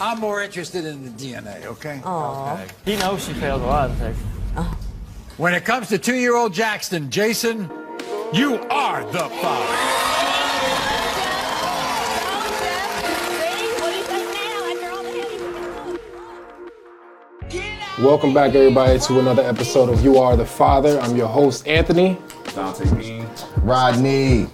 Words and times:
I'm 0.00 0.20
more 0.20 0.42
interested 0.42 0.84
in 0.84 1.04
the 1.04 1.10
DNA, 1.10 1.64
okay? 1.64 2.02
Okay. 2.04 2.66
He 2.84 2.96
knows 2.96 3.24
she 3.24 3.32
failed 3.34 3.62
a 3.62 3.66
lie 3.66 3.88
detector. 3.88 4.20
Uh-huh. 4.56 4.76
When 5.38 5.54
it 5.54 5.64
comes 5.64 5.88
to 5.88 5.98
two 5.98 6.16
year 6.16 6.36
old 6.36 6.52
Jackson, 6.52 7.10
Jason, 7.10 7.70
you 8.32 8.56
are 8.68 9.04
the 9.10 9.28
father. 9.40 10.06
Welcome 17.98 18.34
back, 18.34 18.54
everybody, 18.54 18.98
to 18.98 19.18
another 19.18 19.42
episode 19.42 19.88
of 19.88 20.04
You 20.04 20.18
Are 20.18 20.36
the 20.36 20.44
Father. 20.44 21.00
I'm 21.00 21.16
your 21.16 21.28
host, 21.28 21.66
Anthony. 21.66 22.18
Dante 22.54 22.84
Bean. 22.94 23.26
Rodney. 23.62 24.48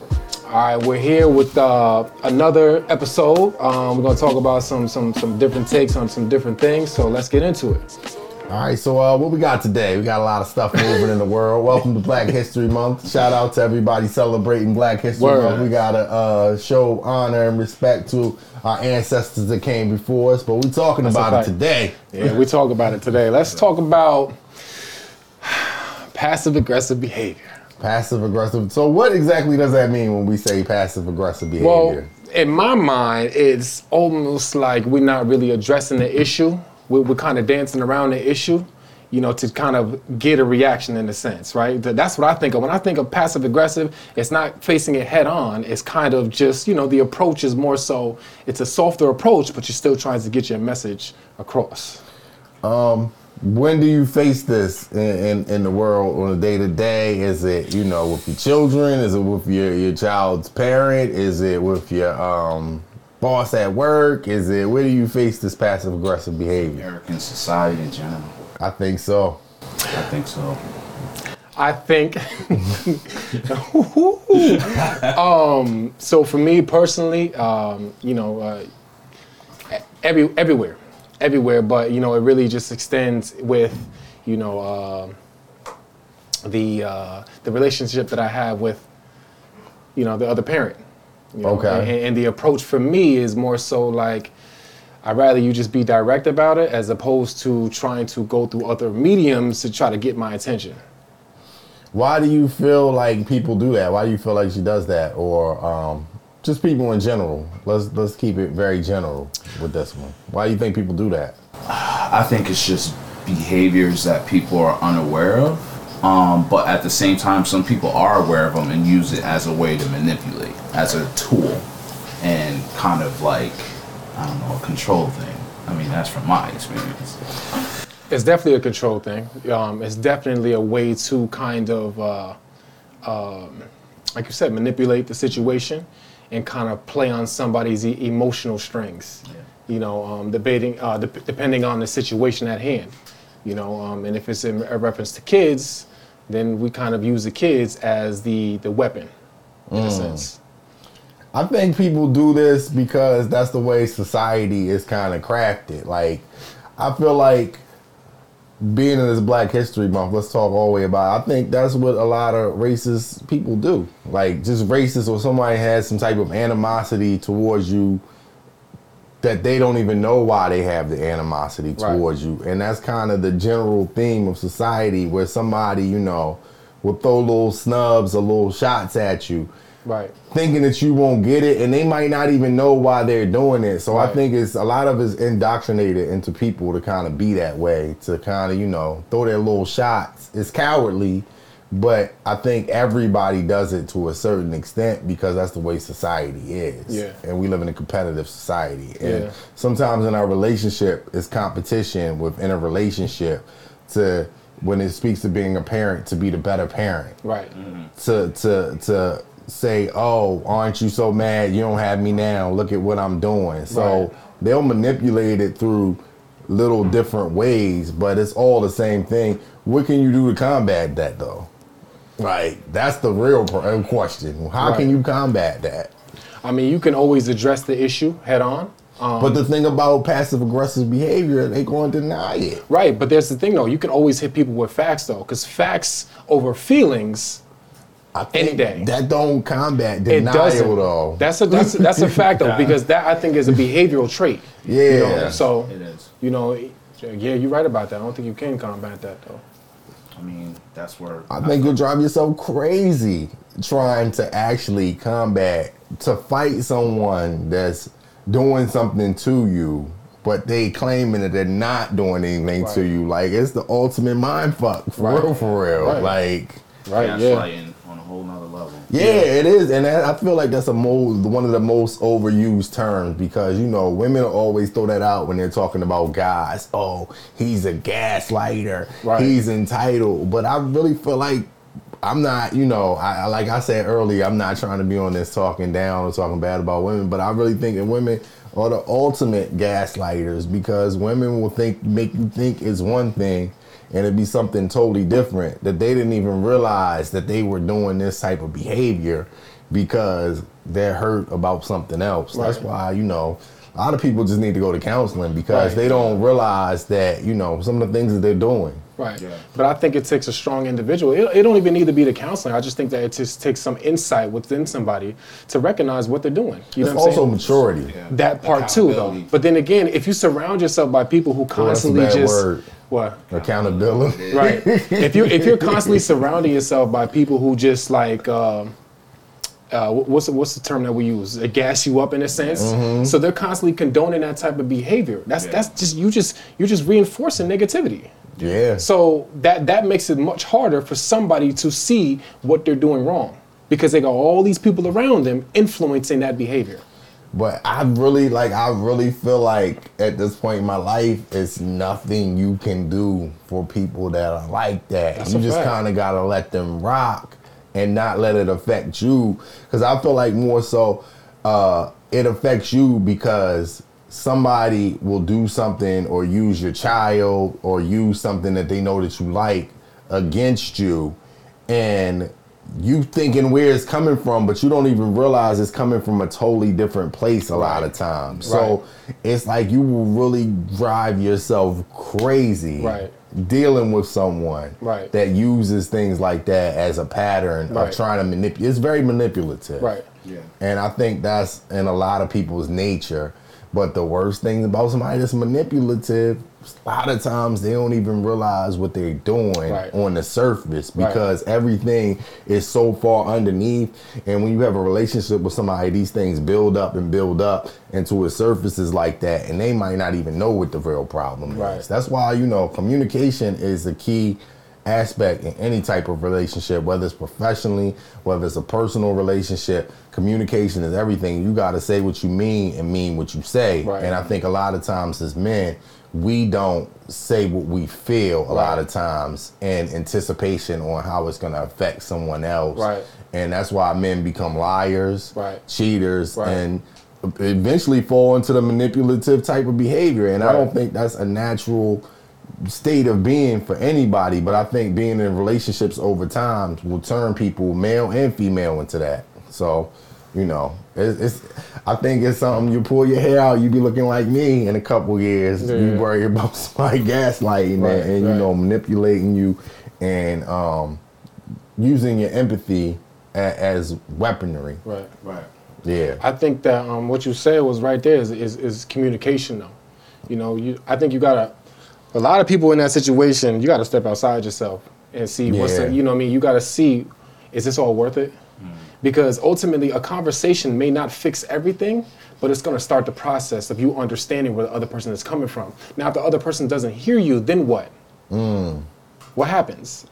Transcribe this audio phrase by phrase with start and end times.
[0.52, 3.58] All right, we're here with uh, another episode.
[3.58, 6.92] Um, we're gonna talk about some some some different takes on some different things.
[6.92, 8.18] So let's get into it.
[8.50, 9.96] All right, so uh, what we got today?
[9.96, 11.64] We got a lot of stuff moving in the world.
[11.64, 13.10] Welcome to Black History Month.
[13.10, 15.42] Shout out to everybody celebrating Black History Word.
[15.42, 15.62] Month.
[15.62, 20.42] We got to uh, show honor and respect to our ancestors that came before us.
[20.42, 21.94] But we're talking That's about it today.
[22.12, 23.30] Yeah, we talk about it today.
[23.30, 24.34] Let's talk about
[26.12, 27.61] passive aggressive behavior.
[27.80, 28.72] Passive aggressive.
[28.72, 31.68] So, what exactly does that mean when we say passive aggressive behavior?
[31.68, 36.58] Well, in my mind, it's almost like we're not really addressing the issue.
[36.88, 38.64] We're, we're kind of dancing around the issue,
[39.10, 41.82] you know, to kind of get a reaction in a sense, right?
[41.82, 42.62] That's what I think of.
[42.62, 45.64] When I think of passive aggressive, it's not facing it head on.
[45.64, 49.54] It's kind of just, you know, the approach is more so, it's a softer approach,
[49.54, 52.02] but you're still trying to get your message across.
[52.62, 56.68] Um, when do you face this in, in, in the world on a day to
[56.68, 57.20] day?
[57.20, 59.00] Is it you know with your children?
[59.00, 61.10] Is it with your your child's parent?
[61.10, 62.82] Is it with your um,
[63.20, 64.28] boss at work?
[64.28, 66.86] Is it where do you face this passive aggressive behavior?
[66.86, 68.22] American society in general.
[68.60, 69.40] I think so.
[69.62, 70.56] I think so.
[71.56, 72.16] I think.
[75.18, 78.64] um, so for me personally, um, you know, uh,
[80.02, 80.76] every everywhere,
[81.22, 83.74] everywhere, but you know, it really just extends with,
[84.26, 85.08] you know, uh,
[86.48, 88.78] the uh, the relationship that I have with,
[89.94, 90.76] you know, the other parent.
[91.34, 91.58] You know?
[91.58, 91.78] Okay.
[91.78, 94.30] And, and the approach for me is more so like.
[95.04, 98.66] I'd rather you just be direct about it as opposed to trying to go through
[98.66, 100.76] other mediums to try to get my attention.
[101.90, 103.92] Why do you feel like people do that?
[103.92, 106.06] Why do you feel like she does that, or um,
[106.42, 107.48] just people in general?
[107.64, 109.30] Let's let's keep it very general
[109.60, 110.12] with this one.
[110.30, 111.36] Why do you think people do that?
[111.68, 112.94] I think it's just
[113.24, 116.04] behaviors that people are unaware of.
[116.04, 119.22] Um, but at the same time, some people are aware of them and use it
[119.22, 121.62] as a way to manipulate, as a tool,
[122.22, 123.52] and kind of like,
[124.16, 125.36] I don't know, a control thing.
[125.68, 127.18] I mean, that's from my experience.
[128.10, 129.28] It's definitely a control thing.
[129.48, 132.34] Um, it's definitely a way to kind of, uh,
[133.06, 133.62] um,
[134.16, 135.86] like you said, manipulate the situation
[136.32, 139.22] and kind of play on somebody's e- emotional strings.
[139.68, 142.90] You know, um, debating, uh, dep depending on the situation at hand.
[143.44, 145.86] You know, um, and if it's in a reference to kids,
[146.28, 149.08] then we kind of use the kids as the the weapon,
[149.70, 150.40] in a sense.
[151.34, 155.86] I think people do this because that's the way society is kind of crafted.
[155.86, 156.20] Like,
[156.76, 157.58] I feel like
[158.74, 161.16] being in this Black History Month, let's talk all the way about.
[161.16, 163.88] It, I think that's what a lot of racist people do.
[164.06, 168.00] Like, just racist or somebody has some type of animosity towards you
[169.22, 171.96] that they don't even know why they have the animosity Right.
[171.96, 176.38] towards you, and that's kind of the general theme of society, where somebody you know
[176.82, 179.48] will throw little snubs or little shots at you
[179.84, 180.10] Right.
[180.32, 183.64] thinking that you won't get it and they might not even know why they're doing
[183.64, 187.18] it so i think it's a lot of it's indoctrinated into people to kind of
[187.18, 191.24] be that way to kind of you know throw their little shots it's cowardly
[191.72, 196.54] but i think everybody does it to a certain extent because that's the way society
[196.54, 197.12] is Yeah.
[197.24, 199.30] and we live in a competitive society and Yeah.
[199.56, 203.44] sometimes in our relationship it's competition within a relationship
[203.94, 204.28] to
[204.60, 207.50] when it speaks to being a parent to be the better parent Right.
[207.50, 207.82] Mm-hmm.
[208.04, 211.52] to to to say, "Oh, aren't you so mad?
[211.54, 212.50] You don't have me now.
[212.50, 214.10] Look at what I'm doing." So Right.
[214.42, 215.96] they'll manipulate it through
[216.48, 219.38] little different ways, but it's all the same thing.
[219.64, 221.46] What can you do to combat that, though?
[222.18, 223.44] Like that's the real
[223.84, 224.48] question.
[224.50, 224.78] How Right.
[224.78, 225.90] can you combat that?
[226.44, 228.70] I mean, you can always address the issue head on.
[229.00, 232.64] Um, But the thing about passive aggressive behavior, they going to deny it.
[232.68, 233.66] Right, but there's the thing though.
[233.66, 237.41] You can always hit people with facts though, because facts over feelings.
[238.14, 238.84] I think Any day.
[238.86, 240.76] that don't combat denial doesn't.
[240.76, 241.16] though.
[241.18, 244.10] That's a that's a, that's a fact though, because that I think is a behavioral
[244.10, 244.40] trait.
[244.66, 244.82] You know?
[245.16, 245.30] Yeah.
[245.30, 246.10] So It is.
[246.20, 246.52] you know,
[247.00, 247.96] yeah, you're right about that.
[247.96, 249.40] I don't think you can combat that though.
[250.18, 253.30] I mean, that's where I think you'll drive yourself crazy
[253.62, 257.88] trying to actually combat to fight someone that's
[258.30, 259.90] doing something to you,
[260.22, 263.08] but they claiming that they're not doing anything to you.
[263.08, 265.22] Like it's the ultimate mind fuck for Right.
[265.22, 265.86] real, for real.
[265.86, 266.02] Right.
[266.02, 266.54] Like
[266.88, 267.18] Right?
[267.18, 267.66] Yeah.
[268.12, 268.80] Gaslighting on a whole nother level.
[268.90, 272.00] Yeah, it is, and that, I feel like that's a most one of the most
[272.00, 276.68] overused terms because you know women always throw that out when they're talking about guys.
[276.74, 278.88] Oh, he's a gaslighter.
[279.04, 279.22] Right.
[279.22, 281.42] He's entitled, but I really feel like
[282.02, 282.54] I'm not.
[282.54, 285.32] You know, I I- like I said earlier, I'm not trying to be on this
[285.34, 288.20] talking down or talking bad about women, but I really think that women
[288.54, 293.50] are the ultimate gaslighters because women will think make you think it's one thing
[293.92, 297.98] and it'd be something totally different that they didn't even realize that they were doing
[297.98, 299.26] this type of behavior
[299.70, 302.34] because they're hurt about something else.
[302.34, 303.38] That's why, you know,
[303.74, 305.76] a lot of people just need to go to counseling because Right.
[305.76, 308.74] they don't realize that, you know, some of the things that they're doing.
[308.98, 309.18] Right.
[309.20, 309.30] Yeah.
[309.56, 311.12] But I think it takes a strong individual.
[311.14, 312.54] It, it don't even need to be the counseling.
[312.54, 315.16] I just think that it just takes some insight within somebody
[315.48, 316.60] to recognize what they're doing.
[316.76, 317.30] You know It's what I'm also saying?
[317.32, 317.92] maturity.
[317.96, 318.08] Yeah.
[318.12, 319.24] That part too, though.
[319.30, 322.64] But then again, if you surround yourself by people who constantly bad just word.
[322.92, 324.32] What Accountability.
[324.34, 328.28] right, if you if you're constantly surrounding yourself by people who just like.
[328.28, 328.76] Um,
[329.72, 331.34] uh, what's the, what's the term that we use?
[331.34, 332.60] They gas you up in a sense.
[332.60, 333.04] Mm-hmm.
[333.04, 335.22] So they're constantly condoning that type of behavior.
[335.26, 335.52] That's Yeah.
[335.52, 338.10] that's just you just you're just reinforcing negativity.
[338.36, 338.76] Yeah.
[338.76, 343.38] So that that makes it much harder for somebody to see what they're doing wrong
[343.70, 346.80] because they got all these people around them influencing that behavior.
[347.34, 351.60] But I really like I really feel like at this point in my life it's
[351.60, 355.16] nothing you can do for people that are like that.
[355.16, 357.36] That's you just kind of got to let them rock
[357.74, 359.40] and not let it affect you.
[359.70, 361.04] Cuz I feel like more so
[361.44, 368.20] uh it affects you because somebody will do something or use your child or use
[368.20, 369.70] something that they know that you like
[370.10, 371.16] against you.
[371.66, 372.30] And
[372.80, 376.26] you thinking where it's coming from, but you don't even realize it's coming from a
[376.26, 378.46] totally different place a lot of times.
[378.46, 378.84] So
[379.22, 383.12] it's like you will really drive yourself crazy Right.
[383.48, 385.10] dealing with someone Right.
[385.12, 387.88] that uses things like that as a pattern Right.
[387.88, 388.70] of trying to manipulate.
[388.70, 389.82] It's very manipulative.
[389.82, 390.04] Right.
[390.24, 390.38] Yeah.
[390.60, 393.34] And I think that's in a lot of people's nature.
[393.74, 396.42] But the worst thing about somebody that's manipulative,
[396.84, 399.92] a lot of times they don't even realize what they're doing Right.
[399.94, 401.08] on the surface Right.
[401.08, 403.88] because everything is so far underneath.
[404.26, 407.68] And when you have a relationship with somebody, these things build up and build up
[407.92, 411.58] until it surfaces like that, and they might not even know what the real problem
[411.58, 411.78] Right.
[411.80, 411.88] is.
[411.88, 414.36] That's why you know communication is the key
[414.84, 417.94] aspect in any type of relationship, whether it's professionally,
[418.24, 419.92] whether it's a personal relationship.
[420.10, 421.42] Communication is everything.
[421.42, 423.82] You got to say what you mean and mean what you say.
[423.84, 424.04] Right.
[424.04, 425.76] And I think a lot of times as men,
[426.12, 431.38] we don't say what we feel a lot of times in anticipation on how it's
[431.38, 432.78] going to affect someone else.
[432.78, 433.02] Right.
[433.32, 435.66] And that's why men become liars, Right.
[435.66, 436.48] cheaters, Right.
[436.48, 436.82] and
[437.38, 440.26] eventually fall into the manipulative type of behavior.
[440.34, 442.02] And I don't think that's a natural
[442.68, 447.34] state of being for anybody, but I think being in relationships over time will turn
[447.34, 449.24] people, male and female, into that.
[449.50, 449.92] So,
[450.34, 451.42] you know, it's, it's
[451.86, 454.76] I think it's something you pull your hair out, you be looking like me in
[454.76, 455.68] a couple years.
[455.68, 455.76] Yeah.
[455.76, 459.58] You worry about somebody gaslighting Right, and, and you know manipulating you
[460.00, 460.98] and um,
[461.78, 462.98] using your empathy
[463.34, 464.76] a, as weaponry.
[464.84, 465.08] Right.
[465.22, 465.44] Right.
[465.84, 466.16] Yeah.
[466.22, 469.70] I think that um, what you said was right there is, is, is communication though.
[470.28, 471.52] You know, you I think you gotta
[472.14, 475.72] a lot of people in that situation, you gotta step outside yourself and see what's
[475.78, 475.86] Yeah.
[475.86, 477.06] the, you know what I mean, you gotta see
[477.52, 478.32] is this all worth it?
[478.62, 478.68] Mm.
[479.02, 482.04] Because ultimately a conversation may not fix everything,
[482.40, 485.48] but it's gonna start the process of you understanding where the other person is coming
[485.48, 485.72] from.
[485.96, 487.90] Now if the other person doesn't hear you, then what?
[488.30, 488.82] Mm.
[489.34, 490.06] What happens?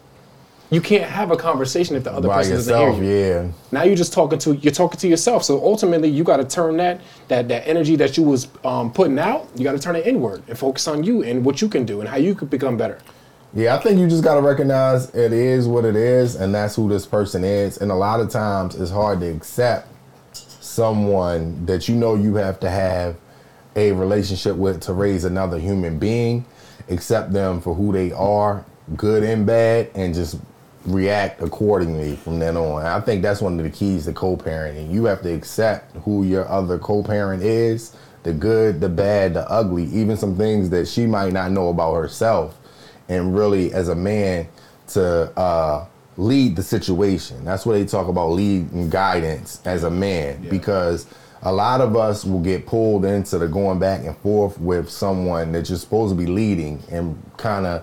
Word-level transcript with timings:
You 0.70 0.80
can't 0.80 1.10
have 1.10 1.32
a 1.32 1.36
conversation 1.36 1.96
if 1.96 2.04
the 2.04 2.12
other 2.12 2.28
By 2.28 2.38
person 2.38 2.54
yourself, 2.54 2.90
doesn't 2.90 3.04
hear 3.04 3.14
you. 3.42 3.44
yeah. 3.46 3.52
Now 3.72 3.82
you're 3.82 3.96
just 3.96 4.12
talking 4.12 4.38
to 4.38 4.54
you're 4.56 4.72
talking 4.72 5.00
to 5.00 5.08
yourself. 5.08 5.42
So 5.42 5.62
ultimately, 5.64 6.08
you 6.08 6.22
got 6.22 6.36
to 6.36 6.44
turn 6.44 6.76
that 6.76 7.00
that 7.28 7.48
that 7.48 7.66
energy 7.66 7.96
that 7.96 8.16
you 8.16 8.22
was 8.22 8.46
um, 8.64 8.92
putting 8.92 9.18
out. 9.18 9.48
You 9.56 9.64
got 9.64 9.72
to 9.72 9.80
turn 9.80 9.96
it 9.96 10.06
inward 10.06 10.44
and 10.48 10.56
focus 10.56 10.86
on 10.86 11.02
you 11.02 11.22
and 11.24 11.44
what 11.44 11.60
you 11.60 11.68
can 11.68 11.84
do 11.84 12.00
and 12.00 12.08
how 12.08 12.16
you 12.16 12.34
could 12.36 12.50
become 12.50 12.76
better. 12.76 12.98
Yeah, 13.52 13.74
I 13.74 13.80
think 13.80 13.98
you 13.98 14.06
just 14.08 14.22
gotta 14.22 14.40
recognize 14.42 15.12
it 15.12 15.32
is 15.32 15.66
what 15.66 15.84
it 15.84 15.96
is, 15.96 16.36
and 16.36 16.54
that's 16.54 16.76
who 16.76 16.88
this 16.88 17.04
person 17.04 17.42
is. 17.42 17.78
And 17.78 17.90
a 17.90 17.96
lot 17.96 18.20
of 18.20 18.30
times, 18.30 18.76
it's 18.76 18.92
hard 18.92 19.18
to 19.20 19.26
accept 19.26 19.88
someone 20.60 21.66
that 21.66 21.88
you 21.88 21.96
know 21.96 22.14
you 22.14 22.36
have 22.36 22.60
to 22.60 22.70
have 22.70 23.16
a 23.76 23.90
relationship 23.92 24.54
with 24.56 24.80
to 24.82 24.92
raise 24.92 25.24
another 25.24 25.58
human 25.58 25.98
being. 25.98 26.44
Accept 26.88 27.32
them 27.32 27.60
for 27.60 27.74
who 27.74 27.92
they 27.92 28.12
are, 28.12 28.64
good 28.96 29.22
and 29.24 29.44
bad, 29.46 29.90
and 29.96 30.14
just 30.14 30.36
react 30.84 31.42
accordingly 31.42 32.16
from 32.16 32.38
then 32.38 32.56
on. 32.56 32.84
I 32.84 33.00
think 33.00 33.22
that's 33.22 33.40
one 33.40 33.58
of 33.58 33.64
the 33.64 33.70
keys 33.70 34.06
to 34.06 34.12
co-parenting. 34.12 34.90
You 34.90 35.04
have 35.04 35.22
to 35.22 35.32
accept 35.32 35.94
who 35.98 36.24
your 36.24 36.48
other 36.48 36.78
co-parent 36.78 37.42
is, 37.42 37.96
the 38.22 38.32
good, 38.32 38.80
the 38.80 38.88
bad, 38.88 39.34
the 39.34 39.48
ugly, 39.50 39.84
even 39.84 40.16
some 40.16 40.36
things 40.36 40.70
that 40.70 40.88
she 40.88 41.06
might 41.06 41.32
not 41.32 41.50
know 41.50 41.68
about 41.68 41.94
herself 41.94 42.58
and 43.08 43.36
really 43.36 43.72
as 43.72 43.88
a 43.88 43.94
man 43.94 44.48
to 44.88 45.38
uh, 45.38 45.86
lead 46.16 46.56
the 46.56 46.62
situation. 46.62 47.44
That's 47.44 47.66
what 47.66 47.74
they 47.74 47.84
talk 47.84 48.08
about 48.08 48.30
lead 48.30 48.70
and 48.72 48.90
guidance 48.90 49.60
as 49.64 49.84
a 49.84 49.90
man 49.90 50.48
because 50.48 51.06
a 51.42 51.52
lot 51.52 51.80
of 51.80 51.96
us 51.96 52.24
will 52.24 52.40
get 52.40 52.66
pulled 52.66 53.04
into 53.04 53.38
the 53.38 53.48
going 53.48 53.78
back 53.78 54.04
and 54.04 54.16
forth 54.18 54.58
with 54.58 54.90
someone 54.90 55.52
that 55.52 55.68
you're 55.68 55.78
supposed 55.78 56.14
to 56.14 56.16
be 56.16 56.26
leading 56.26 56.82
and 56.90 57.20
kind 57.36 57.66
of 57.66 57.82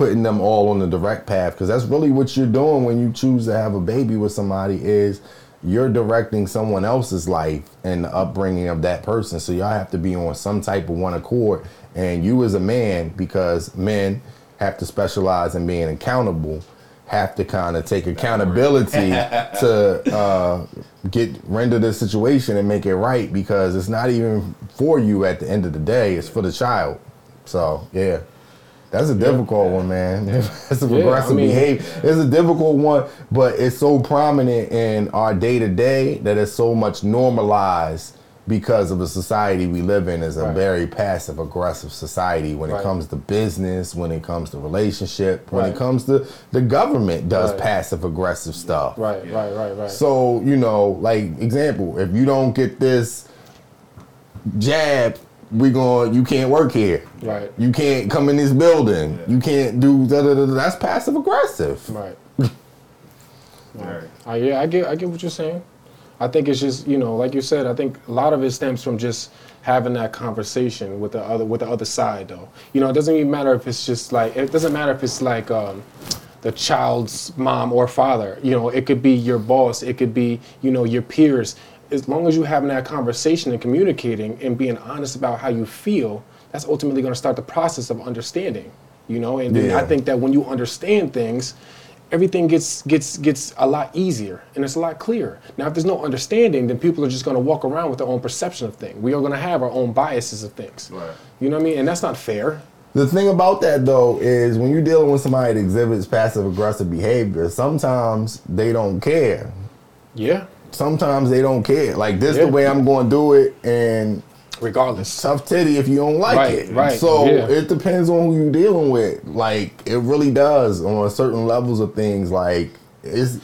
putting 0.00 0.22
them 0.22 0.40
all 0.40 0.70
on 0.70 0.78
the 0.78 0.86
direct 0.86 1.26
path 1.26 1.52
because 1.52 1.68
that's 1.68 1.84
really 1.84 2.10
what 2.10 2.34
you're 2.34 2.46
doing 2.46 2.84
when 2.84 2.98
you 2.98 3.12
choose 3.12 3.44
to 3.44 3.52
have 3.52 3.74
a 3.74 3.80
baby 3.80 4.16
with 4.16 4.32
somebody 4.32 4.82
is 4.82 5.20
you're 5.62 5.90
directing 5.90 6.46
someone 6.46 6.86
else's 6.86 7.28
life 7.28 7.68
and 7.84 8.04
the 8.04 8.14
upbringing 8.14 8.68
of 8.68 8.80
that 8.80 9.02
person 9.02 9.38
so 9.38 9.52
y'all 9.52 9.68
have 9.68 9.90
to 9.90 9.98
be 9.98 10.16
on 10.16 10.34
some 10.34 10.58
type 10.62 10.84
of 10.84 10.96
one 10.96 11.12
accord 11.12 11.62
and 11.94 12.24
you 12.24 12.42
as 12.44 12.54
a 12.54 12.60
man 12.60 13.10
because 13.10 13.76
men 13.76 14.22
have 14.58 14.78
to 14.78 14.86
specialize 14.86 15.54
in 15.54 15.66
being 15.66 15.90
accountable 15.90 16.62
have 17.06 17.34
to 17.34 17.44
kind 17.44 17.76
of 17.76 17.84
take 17.84 18.06
accountability 18.06 19.10
to 19.60 20.02
uh, 20.16 20.66
get 21.10 21.30
render 21.44 21.78
the 21.78 21.92
situation 21.92 22.56
and 22.56 22.66
make 22.66 22.86
it 22.86 22.96
right 22.96 23.34
because 23.34 23.76
it's 23.76 23.90
not 23.90 24.08
even 24.08 24.54
for 24.70 24.98
you 24.98 25.26
at 25.26 25.40
the 25.40 25.50
end 25.50 25.66
of 25.66 25.74
the 25.74 25.78
day; 25.78 26.14
it's 26.14 26.28
for 26.28 26.40
the 26.40 26.52
child. 26.52 26.98
So 27.44 27.86
yeah. 27.92 28.20
That's 28.90 29.08
a 29.08 29.14
difficult 29.14 29.70
one, 29.70 29.88
man. 29.88 30.26
That's 30.68 30.82
a 30.82 30.86
Yeah, 30.88 31.10
I 31.10 31.28
mean- 31.28 31.36
behavior. 31.48 31.84
It's 32.02 32.18
a 32.18 32.26
difficult 32.26 32.76
one, 32.76 33.04
but 33.30 33.54
it's 33.58 33.78
so 33.78 34.00
prominent 34.00 34.72
in 34.72 35.08
our 35.10 35.32
day 35.34 35.58
to 35.60 35.68
day 35.68 36.18
that 36.18 36.36
it's 36.36 36.52
so 36.52 36.74
much 36.74 37.04
normalized 37.04 38.16
because 38.48 38.90
of 38.90 38.98
the 38.98 39.06
society 39.06 39.68
we 39.68 39.80
live 39.80 40.08
in 40.08 40.24
is 40.24 40.36
a 40.36 40.44
Right. 40.46 40.54
very 40.56 40.86
passive 40.88 41.38
aggressive 41.38 41.92
society 41.92 42.56
when 42.56 42.70
Right. 42.70 42.80
it 42.80 42.82
comes 42.82 43.06
to 43.08 43.16
business, 43.16 43.94
when 43.94 44.10
it 44.10 44.24
comes 44.24 44.50
to 44.50 44.58
relationship, 44.58 45.46
when 45.52 45.64
Right. 45.66 45.72
it 45.72 45.78
comes 45.78 46.04
to 46.06 46.24
the 46.50 46.60
government 46.60 47.28
does 47.28 47.52
passive 47.52 48.02
aggressive 48.04 48.56
stuff. 48.56 48.94
Right, 48.96 49.22
right, 49.32 49.54
right, 49.54 49.78
right. 49.78 49.90
So, 49.90 50.40
you 50.44 50.56
know, 50.56 50.98
like 51.00 51.40
example, 51.40 51.96
if 51.98 52.12
you 52.12 52.24
don't 52.24 52.52
get 52.52 52.80
this 52.80 53.26
jab, 54.58 55.16
we 55.52 55.70
going 55.70 56.14
you 56.14 56.24
can't 56.24 56.50
work 56.50 56.72
here. 56.72 57.02
Right. 57.22 57.52
You 57.58 57.70
can't 57.72 58.10
come 58.10 58.28
in 58.28 58.36
this 58.36 58.52
building. 58.52 59.18
You 59.28 59.38
can't 59.40 59.80
do 59.80 60.06
da, 60.06 60.22
da, 60.22 60.34
da, 60.34 60.46
that's 60.46 60.76
passive 60.76 61.16
aggressive. 61.16 61.88
right. 61.90 62.16
Very. 63.74 64.08
Uh, 64.26 64.34
yeah, 64.34 64.60
I 64.60 64.66
get, 64.66 64.86
I 64.86 64.96
get 64.96 65.08
what 65.08 65.22
you're 65.22 65.30
saying. 65.30 65.62
I 66.18 66.28
think 66.28 66.48
it's 66.48 66.60
just, 66.60 66.86
you 66.86 66.98
know, 66.98 67.16
like 67.16 67.34
you 67.34 67.40
said, 67.40 67.66
I 67.66 67.74
think 67.74 67.98
a 68.08 68.12
lot 68.12 68.32
of 68.32 68.42
it 68.42 68.50
stems 68.50 68.82
from 68.82 68.98
just 68.98 69.30
having 69.62 69.94
that 69.94 70.12
conversation 70.12 71.00
with 71.00 71.12
the 71.12 71.22
other, 71.22 71.44
with 71.44 71.60
the 71.60 71.68
other 71.68 71.84
side, 71.84 72.28
though. 72.28 72.48
You 72.72 72.80
know, 72.80 72.90
it 72.90 72.92
doesn't 72.92 73.14
even 73.14 73.30
matter 73.30 73.54
if 73.54 73.66
it's 73.66 73.86
just 73.86 74.12
like, 74.12 74.36
it 74.36 74.52
doesn't 74.52 74.72
matter 74.72 74.92
if 74.92 75.02
it's 75.02 75.22
like 75.22 75.50
um, 75.50 75.82
the 76.42 76.52
child's 76.52 77.36
mom 77.38 77.72
or 77.72 77.88
father. 77.88 78.38
You 78.42 78.52
know, 78.52 78.68
it 78.68 78.84
could 78.86 79.02
be 79.02 79.12
your 79.12 79.38
boss, 79.38 79.82
it 79.82 79.96
could 79.96 80.12
be, 80.12 80.40
you 80.60 80.70
know, 80.70 80.84
your 80.84 81.02
peers. 81.02 81.56
As 81.90 82.06
long 82.06 82.26
as 82.26 82.36
you're 82.36 82.46
having 82.46 82.68
that 82.68 82.84
conversation 82.84 83.52
and 83.52 83.60
communicating 83.60 84.38
and 84.42 84.56
being 84.56 84.76
honest 84.78 85.16
about 85.16 85.40
how 85.40 85.48
you 85.48 85.64
feel, 85.66 86.22
that's 86.52 86.66
ultimately 86.66 87.02
going 87.02 87.12
to 87.14 87.18
start 87.18 87.36
the 87.36 87.42
process 87.42 87.90
of 87.90 88.00
understanding. 88.00 88.70
You 89.08 89.18
know, 89.18 89.38
and 89.38 89.54
then 89.54 89.72
I 89.76 89.84
think 89.84 90.04
that 90.04 90.18
when 90.18 90.32
you 90.32 90.44
understand 90.44 91.12
things, 91.12 91.54
everything 92.12 92.46
gets 92.46 92.82
gets 92.82 93.16
gets 93.18 93.52
a 93.58 93.66
lot 93.66 93.90
easier 93.94 94.42
and 94.54 94.64
it's 94.64 94.76
a 94.76 94.80
lot 94.80 94.98
clearer. 95.00 95.40
Now, 95.56 95.66
if 95.66 95.74
there's 95.74 95.84
no 95.84 96.04
understanding, 96.04 96.68
then 96.68 96.78
people 96.78 97.04
are 97.04 97.08
just 97.08 97.24
going 97.24 97.34
to 97.34 97.40
walk 97.40 97.64
around 97.64 97.90
with 97.90 97.98
their 97.98 98.06
own 98.06 98.20
perception 98.20 98.68
of 98.68 98.76
things. 98.76 98.96
We 99.00 99.12
are 99.14 99.20
going 99.20 99.32
to 99.32 99.38
have 99.38 99.62
our 99.62 99.70
own 99.70 99.92
biases 99.92 100.44
of 100.44 100.52
things. 100.52 100.90
Right. 100.92 101.10
You 101.40 101.48
know 101.48 101.56
what 101.56 101.62
I 101.62 101.64
mean? 101.70 101.78
And 101.78 101.88
that's 101.88 102.02
not 102.02 102.16
fair. 102.16 102.62
The 102.94 103.06
thing 103.06 103.28
about 103.28 103.60
that 103.62 103.84
though 103.84 104.18
is 104.20 104.58
when 104.58 104.70
you're 104.70 104.82
dealing 104.82 105.10
with 105.10 105.22
somebody 105.22 105.54
that 105.54 105.60
exhibits 105.60 106.06
passive 106.06 106.46
aggressive 106.46 106.88
behavior, 106.90 107.48
sometimes 107.48 108.40
they 108.48 108.72
don't 108.72 109.00
care. 109.00 109.52
Yeah. 110.14 110.46
Sometimes 110.72 111.30
they 111.30 111.42
don't 111.42 111.62
care. 111.64 111.96
Like 111.96 112.20
this 112.20 112.36
Yeah. 112.36 112.44
the 112.46 112.52
way 112.52 112.66
I'm 112.66 112.84
going 112.84 113.06
to 113.06 113.10
do 113.10 113.32
it, 113.34 113.54
and 113.64 114.22
Regardless. 114.60 115.20
tough 115.22 115.44
titty 115.46 115.76
if 115.78 115.88
you 115.88 115.96
don't 115.96 116.18
like 116.18 116.36
Right, 116.36 116.54
it. 116.54 116.70
right, 116.74 116.98
So 116.98 117.24
yeah. 117.26 117.48
it 117.48 117.68
depends 117.68 118.08
on 118.10 118.26
who 118.26 118.36
you're 118.36 118.52
dealing 118.52 118.90
with. 118.90 119.24
Like 119.24 119.72
it 119.86 119.98
really 119.98 120.30
does 120.30 120.82
on 120.84 121.08
certain 121.10 121.46
levels 121.46 121.80
of 121.80 121.94
things. 121.94 122.30
Like 122.30 122.70
it's 123.02 123.38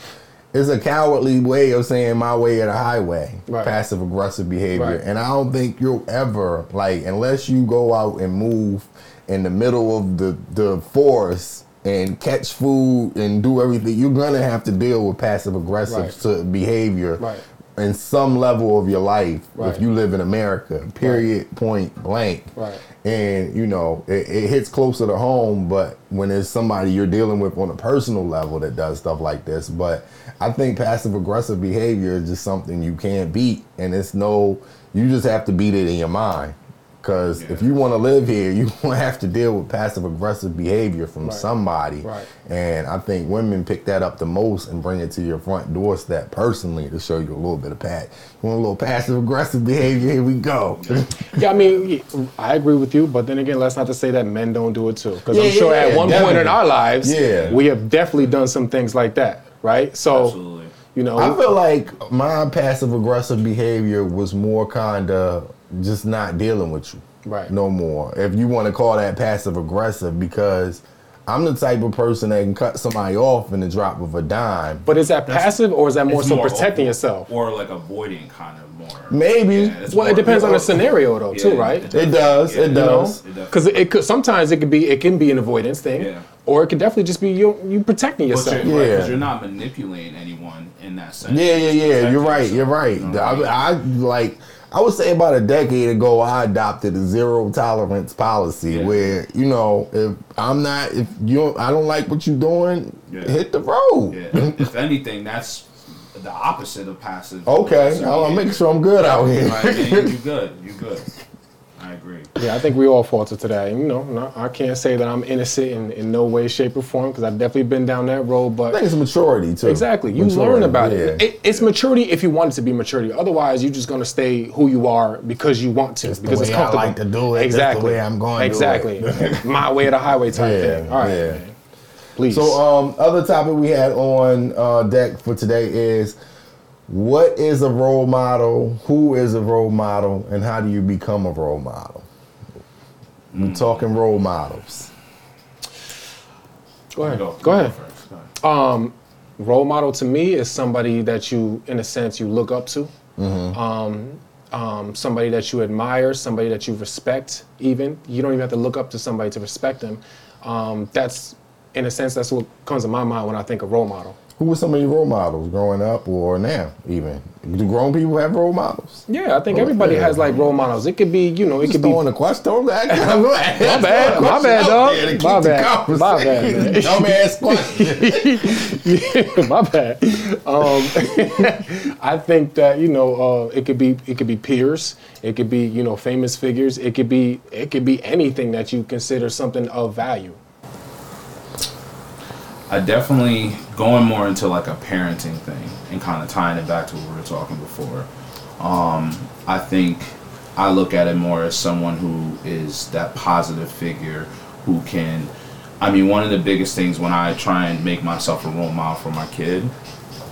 it's 0.55 0.69
a 0.71 0.79
cowardly 0.79 1.41
way 1.41 1.73
of 1.73 1.85
saying 1.85 2.17
my 2.17 2.35
way 2.35 2.61
or 2.61 2.67
the 2.67 2.73
highway. 2.73 3.35
Right. 3.49 3.65
Passive 3.65 4.01
aggressive 4.01 4.49
behavior. 4.49 4.87
Right. 4.97 5.01
And 5.01 5.19
I 5.19 5.29
don't 5.29 5.53
think 5.53 5.81
you'll 5.81 6.05
ever 6.09 6.65
like 6.73 7.05
unless 7.05 7.49
you 7.49 7.65
go 7.67 7.93
out 7.95 8.21
and 8.21 8.33
move 8.33 8.85
in 9.29 9.43
the 9.43 9.51
middle 9.51 9.97
of 9.99 10.19
the 10.19 10.37
the 10.55 10.81
forest 10.81 11.65
and 11.85 12.19
catch 12.21 12.53
food 12.53 13.13
and 13.17 13.43
do 13.43 13.63
everything, 13.63 13.97
you're 13.99 14.13
gonna 14.13 14.43
have 14.43 14.65
to 14.65 14.73
deal 14.73 15.07
with 15.07 15.19
passive 15.19 15.55
aggressive 15.55 16.25
Right. 16.25 16.53
behavior 16.53 17.17
Right. 17.17 17.39
In 17.79 17.93
some 17.95 18.37
level 18.39 18.79
of 18.81 18.89
your 18.89 19.01
life 19.01 19.41
Right. 19.55 19.75
if 19.75 19.81
you 19.81 19.93
live 19.93 20.15
in 20.15 20.21
America. 20.21 20.87
Period. 20.95 21.55
Point 21.57 21.95
blank. 22.03 22.45
Right. 22.57 22.79
And 23.05 23.55
you 23.55 23.67
know 23.67 24.05
it, 24.09 24.29
it 24.29 24.49
hits 24.49 24.69
closer 24.69 25.07
to 25.07 25.17
home, 25.17 25.69
but 25.69 25.99
when 26.11 26.31
it's 26.31 26.49
somebody 26.49 26.91
you're 26.91 27.07
dealing 27.07 27.39
with 27.39 27.57
on 27.59 27.71
a 27.71 27.77
personal 27.77 28.27
level 28.27 28.59
that 28.61 28.77
does 28.77 28.99
stuff 28.99 29.21
like 29.21 29.45
this, 29.45 29.69
but 29.69 30.07
I 30.41 30.51
think 30.53 30.79
passive 30.79 31.15
aggressive 31.15 31.61
behavior 31.61 32.13
is 32.13 32.29
just 32.29 32.43
something 32.43 32.83
you 32.83 32.95
can't 32.97 33.33
beat, 33.33 33.65
and 33.79 33.95
it's 33.95 34.15
no. 34.15 34.59
You 34.95 35.09
just 35.09 35.27
have 35.27 35.45
to 35.45 35.53
beat 35.53 35.75
it 35.75 35.87
in 35.89 35.97
your 35.99 36.09
mind. 36.09 36.55
Because 37.07 37.41
if 37.43 37.63
you 37.63 37.73
want 37.73 37.93
to 37.93 37.97
live 37.99 38.27
here, 38.27 38.51
you 38.59 38.69
gonna 38.83 38.97
have 38.97 39.21
to 39.21 39.29
deal 39.29 39.57
with 39.57 39.69
passive 39.69 40.05
aggressive 40.05 40.57
behavior 40.57 41.07
from 41.07 41.27
Right. 41.29 41.35
somebody. 41.35 41.99
Right. 42.01 42.27
And 42.51 42.89
I 42.89 42.99
think 42.99 43.31
women 43.31 43.65
pick 43.65 43.85
that 43.85 44.03
up 44.03 44.19
the 44.19 44.27
most 44.27 44.69
and 44.69 44.83
bring 44.83 44.99
it 44.99 45.13
to 45.13 45.23
your 45.23 45.39
front 45.39 45.73
doorstep 45.73 46.33
personally 46.33 46.91
to 46.91 46.99
show 46.99 47.21
you 47.21 47.33
a 47.33 47.37
little 47.37 47.59
bit 47.59 47.71
of 47.71 47.79
pat. 47.79 48.09
You 48.43 48.49
want 48.49 48.57
a 48.57 48.61
little 48.61 48.75
passive 48.75 49.17
aggressive 49.19 49.65
behavior? 49.65 50.11
Here 50.15 50.23
we 50.23 50.35
go. 50.35 50.81
Yeah, 51.39 51.51
I 51.51 51.53
mean, 51.55 52.03
I 52.39 52.55
agree 52.55 52.77
with 52.77 52.95
you, 52.95 53.07
but 53.07 53.27
then 53.27 53.39
again, 53.39 53.59
let's 53.59 53.77
not 53.77 53.87
to 53.89 53.95
say 53.95 54.11
that 54.11 54.25
men 54.25 54.53
don't 54.55 54.73
do 54.73 54.89
it 54.89 54.97
too. 54.97 55.11
Because 55.17 55.37
Yeah, 55.37 55.43
I'm 55.45 55.51
sure 55.51 55.75
yeah, 55.75 55.83
at 55.89 55.97
one 55.97 56.11
point 56.11 56.39
in 56.39 56.49
our 56.49 56.65
lives, 56.65 57.13
Yeah. 57.13 57.53
we 57.53 57.67
have 57.67 57.89
definitely 57.91 58.27
done 58.27 58.49
some 58.49 58.69
things 58.69 58.95
like 58.95 59.15
that, 59.17 59.45
right? 59.63 59.95
So, 59.95 60.25
Absolutely. 60.25 60.65
you 60.95 61.03
know, 61.03 61.19
I 61.19 61.37
feel 61.37 61.53
like 61.53 62.11
my 62.11 62.49
passive 62.49 62.93
aggressive 62.95 63.45
behavior 63.45 64.03
was 64.03 64.35
more 64.35 64.67
kind 64.67 65.11
of 65.11 65.53
just 65.81 66.05
not 66.05 66.39
dealing 66.39 66.71
with 66.71 66.95
you. 66.95 67.03
Right. 67.25 67.51
No 67.51 67.69
more. 67.71 68.17
If 68.19 68.35
you 68.35 68.47
want 68.49 68.67
to 68.67 68.73
call 68.73 68.97
that 68.97 69.17
passive 69.17 69.57
aggressive, 69.57 70.19
because 70.21 70.83
I'm 71.29 71.45
the 71.45 71.55
type 71.55 71.83
of 71.83 71.91
person 71.93 72.31
that 72.31 72.43
can 72.43 72.55
cut 72.55 72.79
somebody 72.79 73.17
off 73.17 73.53
in 73.53 73.59
the 73.61 73.69
drop 73.69 74.01
of 74.01 74.15
a 74.15 74.23
dime. 74.23 74.81
but 74.87 74.97
is 74.97 75.09
that 75.09 75.27
passive 75.27 75.73
or 75.73 75.89
is 75.89 75.95
that 75.97 76.07
more 76.07 76.21
It's 76.21 76.29
so 76.29 76.41
protecting 76.41 76.85
or- 76.85 76.91
yourself? 76.91 77.31
or 77.33 77.53
like 77.53 77.69
avoiding 77.71 78.29
kind 78.29 78.57
of 78.59 78.79
more. 78.79 79.07
Maybe. 79.11 79.57
Yeah, 79.57 79.79
it's 79.81 79.93
Well, 79.95 80.07
it 80.07 80.15
depends 80.15 80.45
on 80.45 80.53
the 80.53 80.61
scenario, 80.61 81.19
though, 81.19 81.35
too, 81.35 81.57
right? 81.57 81.83
It 81.93 82.13
does. 82.13 82.55
Yeah, 82.55 82.63
it 82.63 82.69
you 82.69 82.75
know? 82.75 82.87
does. 83.01 83.27
It 83.27 83.35
does. 83.35 83.47
Because 83.47 83.67
it 83.67 83.91
could 83.91 84.05
sometimes 84.05 84.53
it 84.53 84.59
could 84.59 84.71
be 84.71 84.87
it 84.89 85.01
can 85.01 85.19
be 85.19 85.33
an 85.33 85.39
avoidance 85.39 85.81
thing, 85.81 86.03
Yeah. 86.05 86.21
or 86.45 86.63
it 86.63 86.69
could 86.69 86.79
definitely 86.79 87.05
just 87.05 87.21
be 87.21 87.31
you 87.33 87.57
you 87.67 87.83
protecting 87.83 88.29
But 88.29 88.37
yourself. 88.37 88.65
you're, 88.65 88.99
right, 88.99 89.09
you're 89.09 89.19
not 89.19 89.43
manipulating 89.43 90.15
anyone 90.15 90.71
in 90.81 90.95
that 90.95 91.13
sense. 91.17 91.37
Yeah, 91.37 91.57
yeah, 91.57 91.71
yeah. 92.03 92.11
You're 92.13 92.21
right. 92.21 92.43
yourself, 92.43 92.57
You're 92.57 92.67
right. 92.67 93.01
you 93.01 93.07
know 93.09 93.21
I 93.21 93.35
mean? 93.35 93.45
I, 93.47 93.49
I 93.49 93.71
like. 93.73 94.39
I 94.77 94.81
would 94.81 94.93
say 94.93 95.11
about 95.13 95.35
a 95.35 95.41
decade 95.41 95.89
ago, 95.89 96.21
I 96.21 96.45
adopted 96.45 96.95
a 96.97 96.99
zero 97.07 97.49
tolerance 97.51 98.13
policy 98.13 98.75
Yeah. 98.75 98.85
where 98.85 99.27
you 99.33 99.47
know 99.47 99.89
if 99.91 100.15
I'm 100.37 100.63
not 100.63 100.93
if 100.93 101.09
you 101.25 101.37
don't, 101.37 101.59
I 101.59 101.71
don't 101.71 101.87
like 101.87 102.09
what 102.09 102.27
you're 102.27 102.37
doing, 102.39 102.95
Yeah. 103.11 103.23
hit 103.23 103.53
the 103.53 103.61
road. 103.61 104.13
Yeah. 104.15 104.53
if 104.59 104.77
anything, 104.77 105.25
that's 105.25 105.65
the 106.23 106.31
opposite 106.31 106.89
of 106.89 107.01
passive. 107.01 107.49
Okay, 107.49 108.05
I'll 108.05 108.31
make 108.31 108.53
sure 108.53 108.69
I'm 108.71 108.83
good 108.83 109.07
out 109.07 109.25
here. 109.25 109.49
Right, 109.49 109.65
man, 109.65 110.09
you 110.09 110.19
good. 110.19 110.51
You 110.63 110.73
good. 110.73 111.01
I 112.07 112.11
agree. 112.11 112.23
Yeah, 112.41 112.55
I 112.55 112.59
think 112.59 112.77
we 112.77 112.87
all 112.87 113.03
falter 113.03 113.37
to 113.37 113.49
that. 113.49 113.69
And, 113.69 113.81
you 113.81 113.87
know, 113.87 114.03
no, 114.05 114.33
I 114.37 114.49
can't 114.49 114.77
say 114.79 114.97
that 114.97 115.07
I'm 115.09 115.25
innocent 115.25 115.71
in, 115.71 115.91
in 115.93 116.13
no 116.13 116.25
way, 116.25 116.49
shape, 116.49 116.77
or 116.77 116.83
form 116.83 117.11
because 117.11 117.25
I've 117.25 117.39
definitely 117.39 117.65
been 117.65 117.85
down 117.87 118.07
that 118.07 118.23
road. 118.23 118.51
But 118.57 118.65
I 118.69 118.71
But 118.73 118.81
think 118.81 118.87
it's 118.93 118.95
maturity 119.15 119.55
too. 119.55 119.69
exactly, 119.69 120.13
you 120.13 120.25
Maturity, 120.25 120.53
learn 120.53 120.63
about 120.63 120.93
yeah. 120.93 120.99
it. 120.99 121.23
it. 121.23 121.41
It's 121.43 121.61
maturity 121.61 122.05
if 122.11 122.23
you 122.23 122.31
want 122.31 122.53
it 122.53 122.57
to 122.57 122.63
be 122.63 122.73
maturity. 122.73 123.13
Otherwise, 123.13 123.63
you're 123.63 123.73
just 123.73 123.89
gonna 123.89 124.05
stay 124.05 124.45
who 124.45 124.69
you 124.69 124.87
are 124.87 125.19
because 125.19 125.63
you 125.63 125.71
want 125.71 125.97
to 125.99 126.09
It's 126.11 126.19
the 126.19 126.23
because 126.23 126.41
it's 126.43 126.51
way 126.51 126.57
I 126.57 126.59
comfortable. 126.59 126.87
like 126.87 126.97
to 126.97 127.05
do 127.05 127.35
it. 127.35 127.39
That's 127.41 127.41
the 127.41 127.45
Exactly. 127.47 127.85
way 127.93 128.01
I'm 128.01 128.19
going 128.19 128.41
to 128.41 128.47
do 128.49 128.53
Exactly. 128.53 129.01
My 129.51 129.73
way 129.73 129.87
or 129.87 129.91
the 129.91 129.99
highway 129.99 130.31
type 130.31 130.53
Yeah, 130.53 130.61
thing. 130.81 130.93
All 130.93 130.99
right, 131.01 131.11
yeah. 131.15 131.39
Please. 132.17 132.35
So, 132.35 132.43
um, 132.59 132.95
other 132.99 133.27
topic 133.27 133.53
we 133.55 133.69
had 133.69 133.93
on 133.93 134.55
uh, 134.57 134.85
deck 134.85 135.19
for 135.21 135.35
today 135.35 135.69
is 135.71 136.17
what 136.89 137.39
is 137.39 137.63
a 137.63 137.71
role 137.71 138.07
model? 138.07 138.75
Who 138.85 139.15
is 139.15 139.35
a 139.35 139.41
role 139.41 139.71
model? 139.71 140.27
And 140.31 140.43
how 140.43 140.61
do 140.61 140.69
you 140.71 140.81
become 140.81 141.27
a 141.27 141.31
role 141.31 141.59
model? 141.59 142.05
We're 143.35 143.55
talking 143.55 143.95
role 143.95 144.19
models. 144.19 144.91
go 146.95 147.03
ahead. 147.05 147.19
Go, 147.19 147.33
Go 147.43 147.53
ahead. 147.53 147.75
first. 147.75 148.09
Go 148.09 148.17
ahead. 148.49 148.93
role 149.39 149.65
model 149.65 149.93
to 149.93 150.05
me 150.05 150.35
is 150.35 150.51
somebody 150.51 151.03
that 151.03 151.31
you, 151.31 151.63
in 151.67 151.79
a 151.79 151.85
sense, 151.85 152.19
you 152.19 152.29
look 152.29 152.51
up 152.51 152.67
to. 152.69 152.89
Mm-hmm. 153.19 153.59
Um, 153.59 154.19
um, 154.53 154.95
somebody 154.95 155.29
that 155.31 155.53
you 155.53 155.63
admire, 155.63 156.15
somebody 156.15 156.49
that 156.49 156.67
you 156.67 156.75
respect. 156.77 157.45
Even 157.59 157.99
you 158.09 158.23
don't 158.23 158.33
even 158.33 158.41
have 158.41 158.51
to 158.51 158.57
look 158.57 158.77
up 158.77 158.91
to 158.91 158.99
somebody 158.99 159.29
to 159.31 159.41
respect 159.41 159.81
them. 159.81 160.01
Um, 160.43 160.89
that's, 160.93 161.35
in 161.75 161.85
a 161.85 161.91
sense, 161.91 162.15
that's 162.15 162.33
what 162.33 162.47
comes 162.65 162.85
to 162.85 162.89
my 162.89 163.05
mind 163.05 163.27
when 163.27 163.37
I 163.37 163.43
think 163.43 163.63
of 163.63 163.73
role 163.73 163.87
model. 163.87 164.17
Who 164.39 164.45
were 164.45 164.57
some 164.57 164.75
of 164.75 164.81
your 164.81 164.91
role 164.91 165.07
models 165.07 165.49
growing 165.49 165.81
up 165.81 166.07
or 166.07 166.39
now? 166.39 166.73
Even 166.89 167.23
do 167.55 167.69
grown 167.69 167.93
people 167.93 168.19
have 168.19 168.35
role 168.35 168.53
models? 168.53 169.05
Yeah, 169.09 169.37
I 169.37 169.41
think 169.41 169.57
everybody 169.59 169.95
yeah. 169.95 170.01
has 170.01 170.19
like 170.19 170.37
role 170.37 170.53
models. 170.53 170.85
It 170.87 170.97
could 170.97 171.13
be, 171.13 171.29
you 171.29 171.47
know, 171.47 171.61
it 171.61 171.67
Just 171.67 171.75
could 171.75 171.83
be. 171.83 171.91
throwing 171.91 172.07
the 172.07 172.13
question. 172.13 172.43
Don't 172.45 172.69
ask. 172.69 172.89
My 173.07 173.17
My 173.17 173.79
bad, 173.81 174.21
my 174.21 174.43
bad, 174.43 174.67
dog. 174.67 174.97
My 175.23 175.41
bad, 175.41 175.89
my 175.89 176.25
bad, 176.25 176.55
man. 176.55 176.75
Dumbass 176.83 177.39
question. 177.39 179.47
my 179.49 179.63
bad. 179.63 180.03
Um, 180.47 180.83
I 182.03 182.19
think 182.19 182.55
that 182.55 182.79
you 182.79 182.89
know 182.89 183.15
uh, 183.15 183.47
it 183.49 183.65
could 183.65 183.79
be 183.79 183.97
it 184.07 184.19
could 184.19 184.27
be 184.27 184.37
peers, 184.37 184.97
it 185.23 185.37
could 185.37 185.49
be 185.49 185.65
you 185.67 185.83
know 185.83 185.97
famous 185.97 186.37
figures, 186.37 186.77
it 186.79 186.95
could 186.95 187.09
be 187.09 187.41
it 187.53 187.71
could 187.71 187.85
be 187.85 188.03
anything 188.05 188.51
that 188.53 188.73
you 188.73 188.83
consider 188.83 189.31
something 189.31 189.69
of 189.69 189.95
value. 189.95 190.35
I 192.69 192.81
definitely 192.81 193.55
going 193.77 194.05
more 194.05 194.27
into 194.27 194.49
like 194.49 194.67
a 194.67 194.75
parenting 194.75 195.39
thing 195.39 195.71
and 195.91 196.01
kind 196.01 196.23
of 196.23 196.29
tying 196.29 196.59
it 196.59 196.67
back 196.67 196.89
to 196.89 196.97
what 196.97 197.11
we 197.11 197.17
were 197.17 197.23
talking 197.23 197.57
before. 197.57 198.07
Um, 198.59 199.17
I 199.47 199.59
think 199.59 199.99
I 200.57 200.73
look 200.73 200.93
at 200.93 201.07
it 201.07 201.15
more 201.15 201.45
as 201.45 201.57
someone 201.57 201.97
who 201.99 202.37
is 202.49 202.91
that 202.91 203.15
positive 203.15 203.71
figure 203.71 204.25
who 204.65 204.81
can. 204.83 205.29
I 205.81 205.93
mean, 205.93 206.09
one 206.09 206.25
of 206.25 206.31
the 206.31 206.39
biggest 206.39 206.75
things 206.75 206.99
when 206.99 207.13
I 207.13 207.35
try 207.35 207.69
and 207.69 207.85
make 207.85 208.03
myself 208.03 208.45
a 208.47 208.51
role 208.51 208.73
model 208.73 208.97
for 208.97 209.11
my 209.11 209.27
kid, 209.27 209.69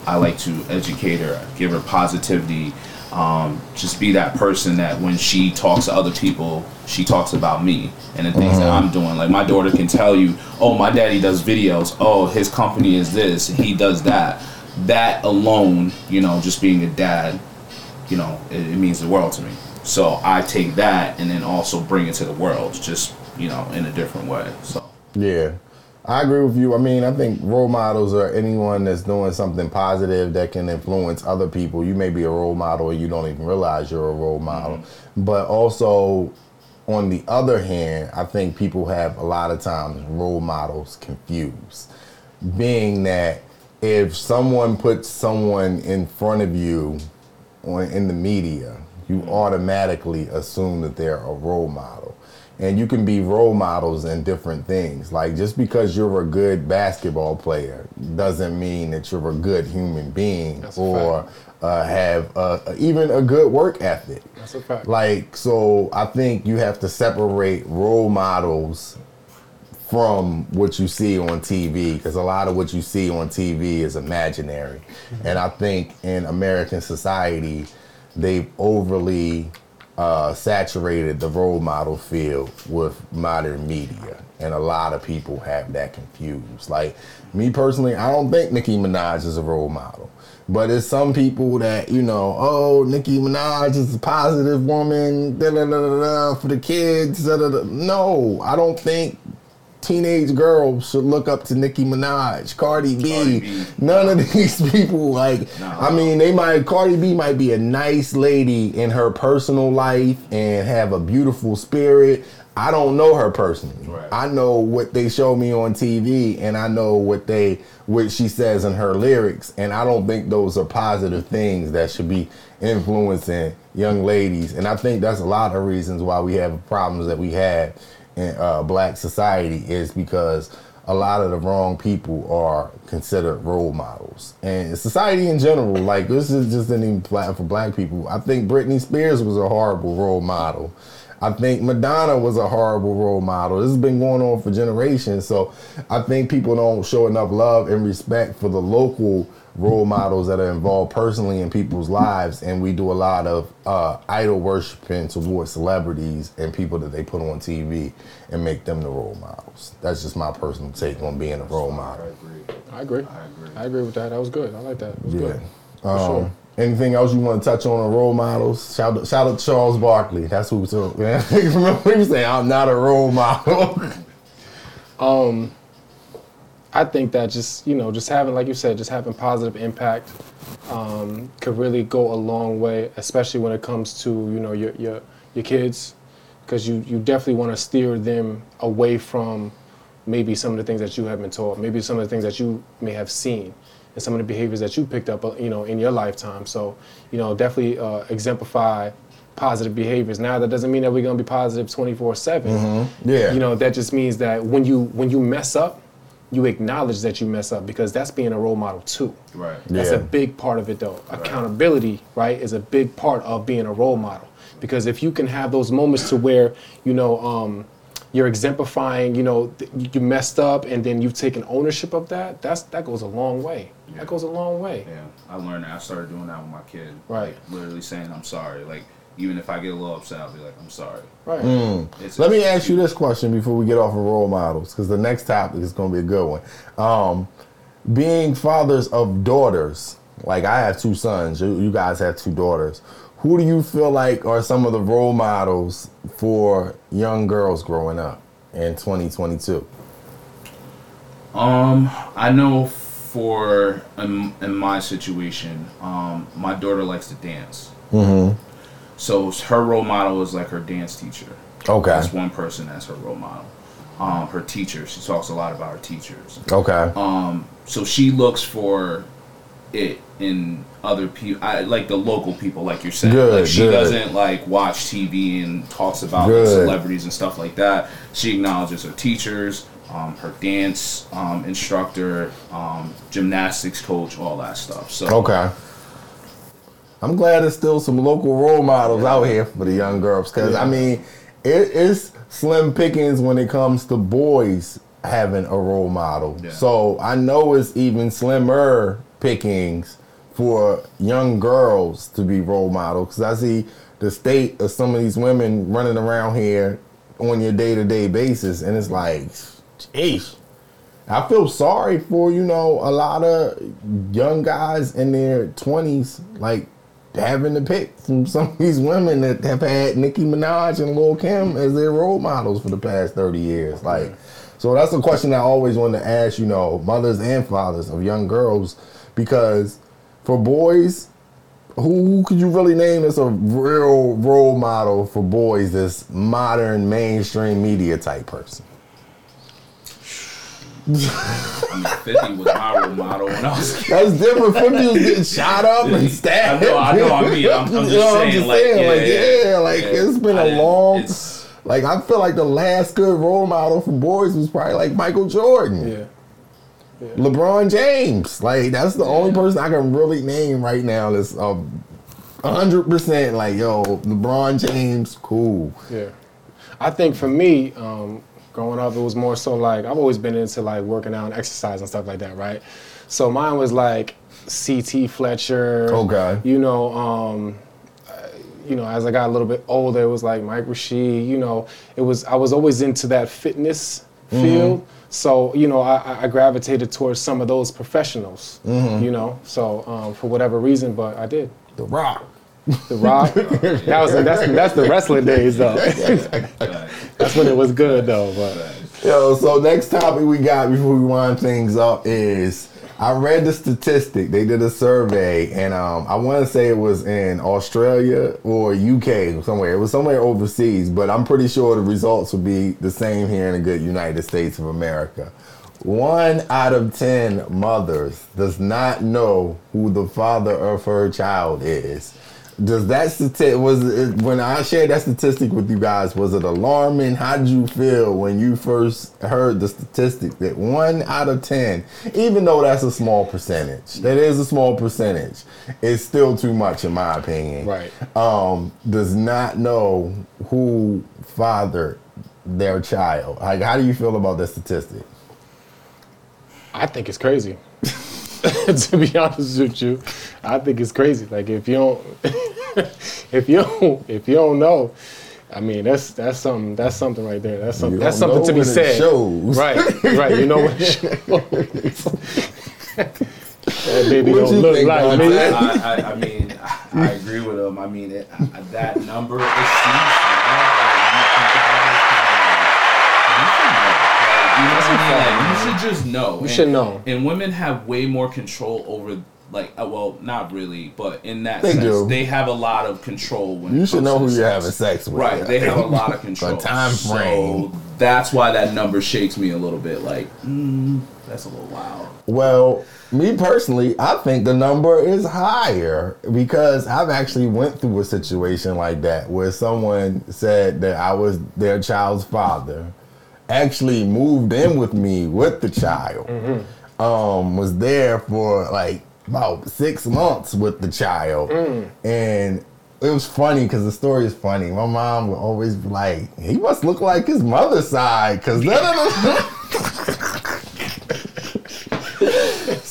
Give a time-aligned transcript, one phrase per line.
[0.07, 2.73] I like to educate her, give her positivity,
[3.13, 7.65] um, just be that person that when she talks to other people, she talks about
[7.65, 8.87] me and the things that mm-hmm.
[8.87, 9.17] I'm doing.
[9.17, 11.97] Like my daughter can tell you, oh, my daddy does videos.
[12.01, 13.49] Oh, his company is this.
[13.49, 14.43] He does that.
[14.87, 17.39] That alone, you know, just being a dad,
[18.09, 19.53] you know, it, it means the world to me.
[19.83, 23.69] So I take that and then also bring it to the world, just you know,
[23.73, 24.53] in a different way.
[24.63, 25.53] So Yeah.
[26.07, 26.75] I agree with you.
[26.75, 31.25] I mean, I think role models are anyone that's doing something positive that can influence
[31.25, 31.83] other people.
[31.83, 34.79] You may be a role model and you don't even realize you're a role model.
[34.79, 35.25] Mm-hmm.
[35.25, 36.31] But also,
[36.87, 41.91] on the other hand, I think people have a lot of times role models confused.
[42.57, 43.43] Being that
[43.81, 46.99] if someone puts someone in front of you
[47.63, 49.31] on in the media, you mm-hmm.
[49.31, 52.14] automatically assume that they're a role model.
[52.59, 55.13] And you can be role models in different things.
[55.13, 60.11] Like just because you're a good basketball player doesn't mean that you're a good human
[60.13, 61.29] being That's or
[61.63, 64.23] uh, have uh, even a good work ethic.
[64.37, 64.87] That's a fact.
[64.87, 68.99] Like so, I think you have to separate role models
[69.89, 73.81] from what you see on TV because a lot of what you see on TV
[73.81, 74.81] is imaginary.
[75.25, 77.67] And I think in American society,
[78.17, 79.51] they've overly
[79.97, 84.23] uh, saturated the role model field with modern media.
[84.41, 86.69] And a lot of people have that confused.
[86.69, 86.97] Like
[87.33, 90.11] me personally, I don't think Nicki Minaj is a role model.
[90.47, 95.51] But it's some people that, you know, oh, Nicki Minaj is a positive woman, da
[95.51, 97.25] da da da for the kids.
[97.25, 97.63] Da, da, da.
[97.65, 99.19] No, I don't think
[99.85, 103.11] teenage girls should look up to Nicki Minaj, Cardi B.
[103.13, 103.65] Cardi B.
[103.79, 105.67] None of these people, like, No.
[105.67, 110.19] I mean, they might, Cardi B might be a nice lady in her personal life
[110.33, 112.25] and have a beautiful spirit.
[112.57, 113.89] I don't know her personally.
[113.89, 114.09] Right.
[114.13, 118.29] I know what they show me on TV and I know what they, what she
[118.29, 119.53] says in her lyrics.
[119.59, 122.29] And I don't think those are positive things that should be
[122.61, 124.53] influencing young ladies.
[124.53, 127.77] And I think that's a lot of reasons why we have problems that we have
[128.17, 133.73] in uh, black society is because a lot of the wrong people are considered role
[133.73, 134.35] models.
[134.43, 137.01] And society in general like this is just an even
[137.35, 138.07] for black people.
[138.09, 140.73] I think britney spears was a horrible role model
[141.25, 145.27] i think madonna was a horrible role model this has been going on for generations
[145.27, 145.53] so
[145.91, 150.41] i think people don't show enough love and respect for the local role models that
[150.41, 155.07] are involved personally in people's lives and we do a lot of uh, idol worshiping
[155.07, 157.93] towards celebrities and people that they put on tv
[158.31, 161.73] and make them the role models that's just my personal take on being a role
[161.73, 162.57] I model agree.
[162.73, 163.05] I agree.
[163.05, 163.51] I agree.
[163.57, 164.09] I agree with that.
[164.09, 164.55] That was good.
[164.55, 164.95] I like that.
[164.95, 165.43] It was yeah good.
[165.83, 166.33] For um, sure.
[166.57, 167.81] Anything else you want to touch on?
[167.81, 168.75] On role models?
[168.75, 170.27] Shout out, shout out to charles barkley.
[170.27, 170.73] That's who was
[171.55, 173.83] remember he saying i'm not a role model.
[176.73, 180.11] I think that just you know just having like you said just having positive impact
[180.71, 184.73] um, could really go a long way, especially when it comes to you know your
[184.73, 185.01] your
[185.35, 185.95] your kids,
[186.45, 189.53] because you you definitely want to steer them away from
[190.07, 192.25] maybe some of the things that you have been taught, maybe some of the things
[192.25, 193.55] that you may have seen,
[193.95, 196.47] and some of the behaviors that you picked up uh, you know in your lifetime.
[196.47, 196.77] So
[197.11, 198.91] you know definitely uh, exemplify
[199.37, 200.19] positive behaviors.
[200.21, 202.89] Now that doesn't mean that we're gonna be positive 24 seven.
[203.05, 203.33] Yeah.
[203.33, 205.81] You know that just means that when you when you mess up
[206.33, 209.15] you acknowledge that you mess up because that's being a role model too.
[209.35, 209.57] Right.
[209.67, 209.97] That's Yeah.
[209.99, 210.99] a big part of it though.
[211.11, 214.27] Accountability, right, is a big part of being a role model.
[214.59, 216.55] Because if you can have those moments to where,
[216.85, 217.65] you know, um,
[218.15, 222.41] you're exemplifying, you know, th- you messed up and then you've taken ownership of that,
[222.41, 223.73] that's that goes a long way.
[223.89, 223.99] Yeah.
[223.99, 224.87] That goes a long way.
[224.89, 225.73] Yeah, I learned that.
[225.73, 226.95] I started doing that with my kid.
[227.09, 227.35] Right.
[227.35, 228.65] Like, literally saying I'm sorry.
[228.65, 228.85] Like
[229.19, 231.03] even if I get a little upset, I'll be like, I'm sorry.
[231.25, 231.45] Right.
[232.01, 234.89] It's, Let me ask you this question before we get off of role models, because
[234.89, 236.43] the next topic is going to be a good one.
[236.79, 237.29] Um,
[237.93, 242.81] being fathers of daughters, like I have two sons, you, you guys have two daughters.
[243.25, 247.99] Who do you feel like are some of the role models for young girls growing
[247.99, 248.21] up
[248.53, 249.67] in 2022?
[251.33, 257.71] Um, I know for in, in my situation, um, my daughter likes to dance.
[257.93, 258.39] Mm-hmm.
[258.99, 261.35] So her role model is like her dance teacher.
[261.67, 261.93] Okay.
[261.93, 263.47] That's one person that's her role model.
[263.99, 264.87] Um, her teacher.
[264.87, 266.41] She talks a lot about her teachers.
[266.53, 266.93] Okay.
[266.95, 269.07] Um, so she looks for
[269.75, 273.15] it in other people, I like the local people, like you're saying.
[273.15, 273.73] Good, like she good.
[273.73, 277.91] doesn't like watch TV and talks about like, celebrities and stuff like that.
[278.13, 284.91] She acknowledges her teachers, um, her dance um, instructor, um, gymnastics coach, all that stuff.
[284.91, 285.51] So Okay.
[287.03, 290.33] I'm glad there's still some local role models out here for the young girls.
[290.33, 291.05] Because, I mean,
[291.45, 296.39] it, it's slim pickings when it comes to boys having a role model.
[296.43, 296.51] Yeah.
[296.51, 299.97] So I know it's even slimmer pickings
[300.35, 303.09] for young girls to be role models.
[303.17, 303.67] Because I see
[303.99, 306.79] the state of some of these women running around here
[307.19, 308.61] on your day to day basis.
[308.61, 309.29] And it's like,
[309.93, 310.37] geez.
[311.07, 313.61] I feel sorry for you know a lot of
[314.13, 316.67] young guys in their twenties, like
[317.15, 321.17] having to pick from some of these women that have had Nicki Minaj and Lil
[321.17, 323.83] Kim as their role models for the past thirty years.
[323.83, 324.15] Like,
[324.57, 326.39] so that's a question I always wanted to ask.
[326.39, 328.77] You know, mothers and fathers of young girls,
[329.15, 329.79] because
[330.25, 331.09] for boys,
[331.77, 335.73] who, who could you really name as a real role model for boys?
[335.73, 338.65] This modern mainstream media type person.
[340.87, 343.91] I mean, 50 was my role model when I was kid.
[343.91, 344.55] That's different.
[344.55, 346.63] Fifty was getting shot up and stabbed.
[346.63, 348.89] I know, I know, I mean, I'm- I'm just You know what saying, like, yeah,
[348.89, 349.89] like, yeah, yeah, like yeah.
[349.89, 351.05] it's been I a long.
[351.65, 355.27] Like I feel like the last good role model for boys was probably like Michael
[355.27, 356.05] Jordan, Yeah.
[357.01, 358.43] LeBron James.
[358.43, 361.63] Like that's the only person I can really name right now that's a
[362.43, 365.73] hundred percent like yo, LeBron James, cool.
[365.91, 366.11] Yeah.
[366.81, 370.35] I think for me, um, growing up, it was more so like I've always been
[370.35, 372.63] into like working out and exercise and stuff like that, right?
[373.09, 374.15] So mine was like
[374.47, 375.89] CT Fletcher.
[375.93, 376.41] Okay.
[376.45, 377.59] You know, um,
[378.09, 378.29] uh,
[378.67, 381.27] you know, as I got a little bit older, it was like Mike Rashid.
[381.27, 384.87] You know, it was I was always into that fitness field.
[385.15, 388.59] So you know, I, I- gravitated towards some of those professionals.
[388.65, 391.51] You know, so um, for whatever reason, but I did.
[391.77, 392.25] The Rock.
[392.89, 393.33] The Rock.
[393.35, 395.77] that was that's that's the wrestling days though.
[397.19, 398.33] That's when it was good though.
[398.35, 402.69] But Yo, so next topic we got before we wind things up is
[403.05, 404.31] I read the statistic.
[404.31, 408.73] They did a survey, and um, I want to say it was in Australia or
[408.73, 409.75] UK somewhere.
[409.75, 413.49] It was somewhere overseas, but I'm pretty sure the results would be the same here
[413.49, 415.31] in the good United States of America.
[415.83, 422.15] One out of ten mothers does not know who the father of her child is.
[422.63, 426.15] Does that statistic was it, when I shared that statistic with you guys?
[426.15, 427.17] Was it alarming?
[427.17, 431.85] How did you feel when you first heard the statistic that one out of ten,
[432.15, 435.43] even though that's a small percentage, that is a small percentage,
[435.83, 437.67] it's still too much in my opinion.
[437.67, 438.17] Right.
[438.17, 440.15] Um, does not know
[440.47, 441.99] who fathered
[442.47, 443.41] their child.
[443.41, 445.03] Like, how do you feel about that statistic?
[446.73, 447.57] I think it's crazy.
[448.67, 450.03] to be honest with you,
[450.43, 451.25] I think it's crazy.
[451.27, 452.01] Like if you don't,
[453.33, 454.91] if you don't, if you don't know,
[455.55, 457.59] I mean that's that's something that's something right there.
[457.61, 458.99] That's something that's something to be said.
[458.99, 459.57] shows.
[459.57, 460.39] Right, right.
[460.39, 460.79] You know what?
[460.79, 460.93] it
[461.97, 462.13] shows.
[462.97, 465.39] that baby What don't look like me.
[465.39, 467.79] I, I, I mean, I, I agree with him.
[467.79, 468.29] I mean, it,
[468.73, 469.45] that number is
[474.55, 476.41] You should just know.
[476.43, 477.03] You should know.
[477.07, 479.23] And women have way more control over,
[479.53, 482.07] like, uh, well, not really, but in that They sense, do.
[482.09, 483.57] they have a lot of control.
[483.59, 485.15] When You should know who you're having sex with.
[485.21, 486.57] Right, they have a lot of control.
[486.57, 487.73] time frame.
[487.73, 490.03] So that's why that number shakes me a little bit.
[490.03, 492.09] Like, mm, that's a little wild.
[492.27, 498.05] Well, me personally, I think the number is higher because I've actually went through a
[498.05, 502.91] situation like that where someone said that I was their child's father,
[503.49, 506.29] actually moved in with me with the child,
[506.99, 511.51] um, was there for like about six months with the child,
[512.05, 512.65] and
[513.01, 514.71] it was funny because the story is funny.
[514.71, 518.77] My mom would always be like, "He must look like his mother's side," because none
[519.07, 520.14] of them.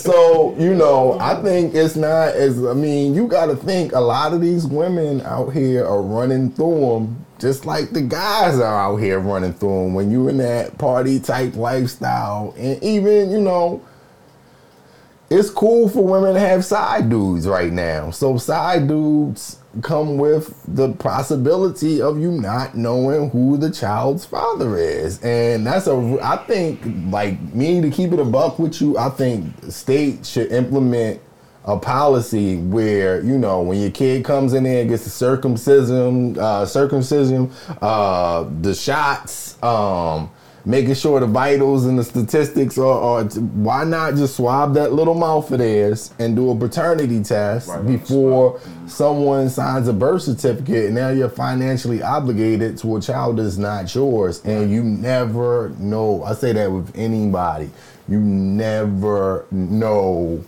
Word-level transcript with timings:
So, 0.04 0.54
you 0.60 0.76
know, 0.76 1.18
I 1.22 1.42
think 1.42 1.74
it's 1.76 1.96
not 1.96 2.36
as, 2.36 2.62
I 2.62 2.74
mean, 2.74 3.16
you 3.16 3.26
got 3.26 3.46
to 3.46 3.56
think 3.56 3.94
a 3.94 4.02
lot 4.02 4.34
of 4.34 4.42
these 4.42 4.68
women 4.68 5.22
out 5.22 5.54
here 5.54 5.86
are 5.86 6.02
running 6.02 6.52
through 6.52 6.82
them 6.82 7.26
just 7.40 7.66
like 7.66 7.92
the 7.92 8.02
guys 8.02 8.60
are 8.60 8.80
out 8.80 8.98
here 8.98 9.18
running 9.20 9.54
through 9.54 9.84
them 9.84 9.94
when 9.94 10.12
you're 10.12 10.30
in 10.30 10.40
that 10.40 10.78
party 10.78 11.22
type 11.22 11.56
lifestyle. 11.56 12.54
And 12.58 12.84
even, 12.84 13.32
you 13.32 13.40
know, 13.40 13.82
it's 15.30 15.50
cool 15.50 15.88
for 15.88 16.04
women 16.04 16.34
to 16.34 16.40
have 16.42 16.66
side 16.66 17.10
dudes 17.10 17.48
right 17.48 17.72
now. 17.72 18.12
So 18.12 18.38
side 18.38 18.90
dudes 18.90 19.58
come 19.82 20.18
with 20.18 20.54
the 20.68 20.94
possibility 20.94 22.02
of 22.02 22.20
you 22.20 22.32
not 22.32 22.76
knowing 22.76 23.30
who 23.32 23.58
the 23.58 23.72
child's 23.72 24.26
father 24.26 24.78
is. 24.78 25.22
And 25.24 25.66
that's 25.66 25.88
a 25.88 26.20
I 26.22 26.38
think 26.46 26.82
like 27.12 27.42
me 27.54 27.82
to 27.82 27.90
keep 27.90 28.12
it 28.12 28.20
a 28.20 28.26
buck 28.26 28.60
with 28.60 28.82
you, 28.82 28.98
I 28.98 29.10
think 29.10 29.54
state 29.70 30.26
should 30.26 30.52
implement 30.52 31.22
a 31.66 31.78
policy 31.78 32.58
where 32.58 33.24
you 33.24 33.38
know 33.38 33.62
when 33.62 33.80
your 33.80 33.92
kid 33.92 34.26
comes 34.26 34.54
in 34.54 34.64
there 34.64 34.82
and 34.82 34.90
gets 34.90 35.06
the 35.06 35.10
circumcision, 35.10 36.38
uh, 36.38 36.66
circumcision, 36.66 37.52
uh, 37.82 38.46
the 38.62 38.76
shots, 38.76 39.62
um, 39.64 40.30
making 40.66 40.94
sure 40.94 41.20
the 41.20 41.28
vitals 41.28 41.86
and 41.86 42.00
the 42.00 42.04
statistics 42.04 42.78
are, 42.78 42.86
are 42.86 43.24
why 43.24 43.84
not 43.84 44.16
just 44.16 44.38
swab 44.38 44.74
that 44.74 44.94
little 44.94 45.14
mouth 45.14 45.52
of 45.52 45.60
theirs 45.60 46.14
and 46.20 46.36
do 46.36 46.52
a 46.52 46.56
paternity 46.56 47.22
test 47.22 47.68
Right 47.68 47.86
before 47.86 48.60
mm-hmm. 48.60 48.88
someone 48.88 49.50
signs 49.50 49.88
a 49.88 49.94
birth 49.94 50.22
certificate 50.22 50.86
and 50.86 50.96
now 50.96 51.10
you're 51.10 51.30
financially 51.30 52.02
obligated 52.02 52.78
to 52.80 52.96
a 52.96 53.02
child 53.02 53.40
that's 53.40 53.58
not 53.58 53.94
yours 53.94 54.44
and 54.46 54.72
you 54.72 54.84
never 54.84 55.70
know. 55.80 56.24
I 56.24 56.34
say 56.34 56.54
that 56.54 56.72
with 56.72 56.96
anybody. 56.96 57.70
You 58.08 58.20
never 58.20 59.46
know 59.52 60.44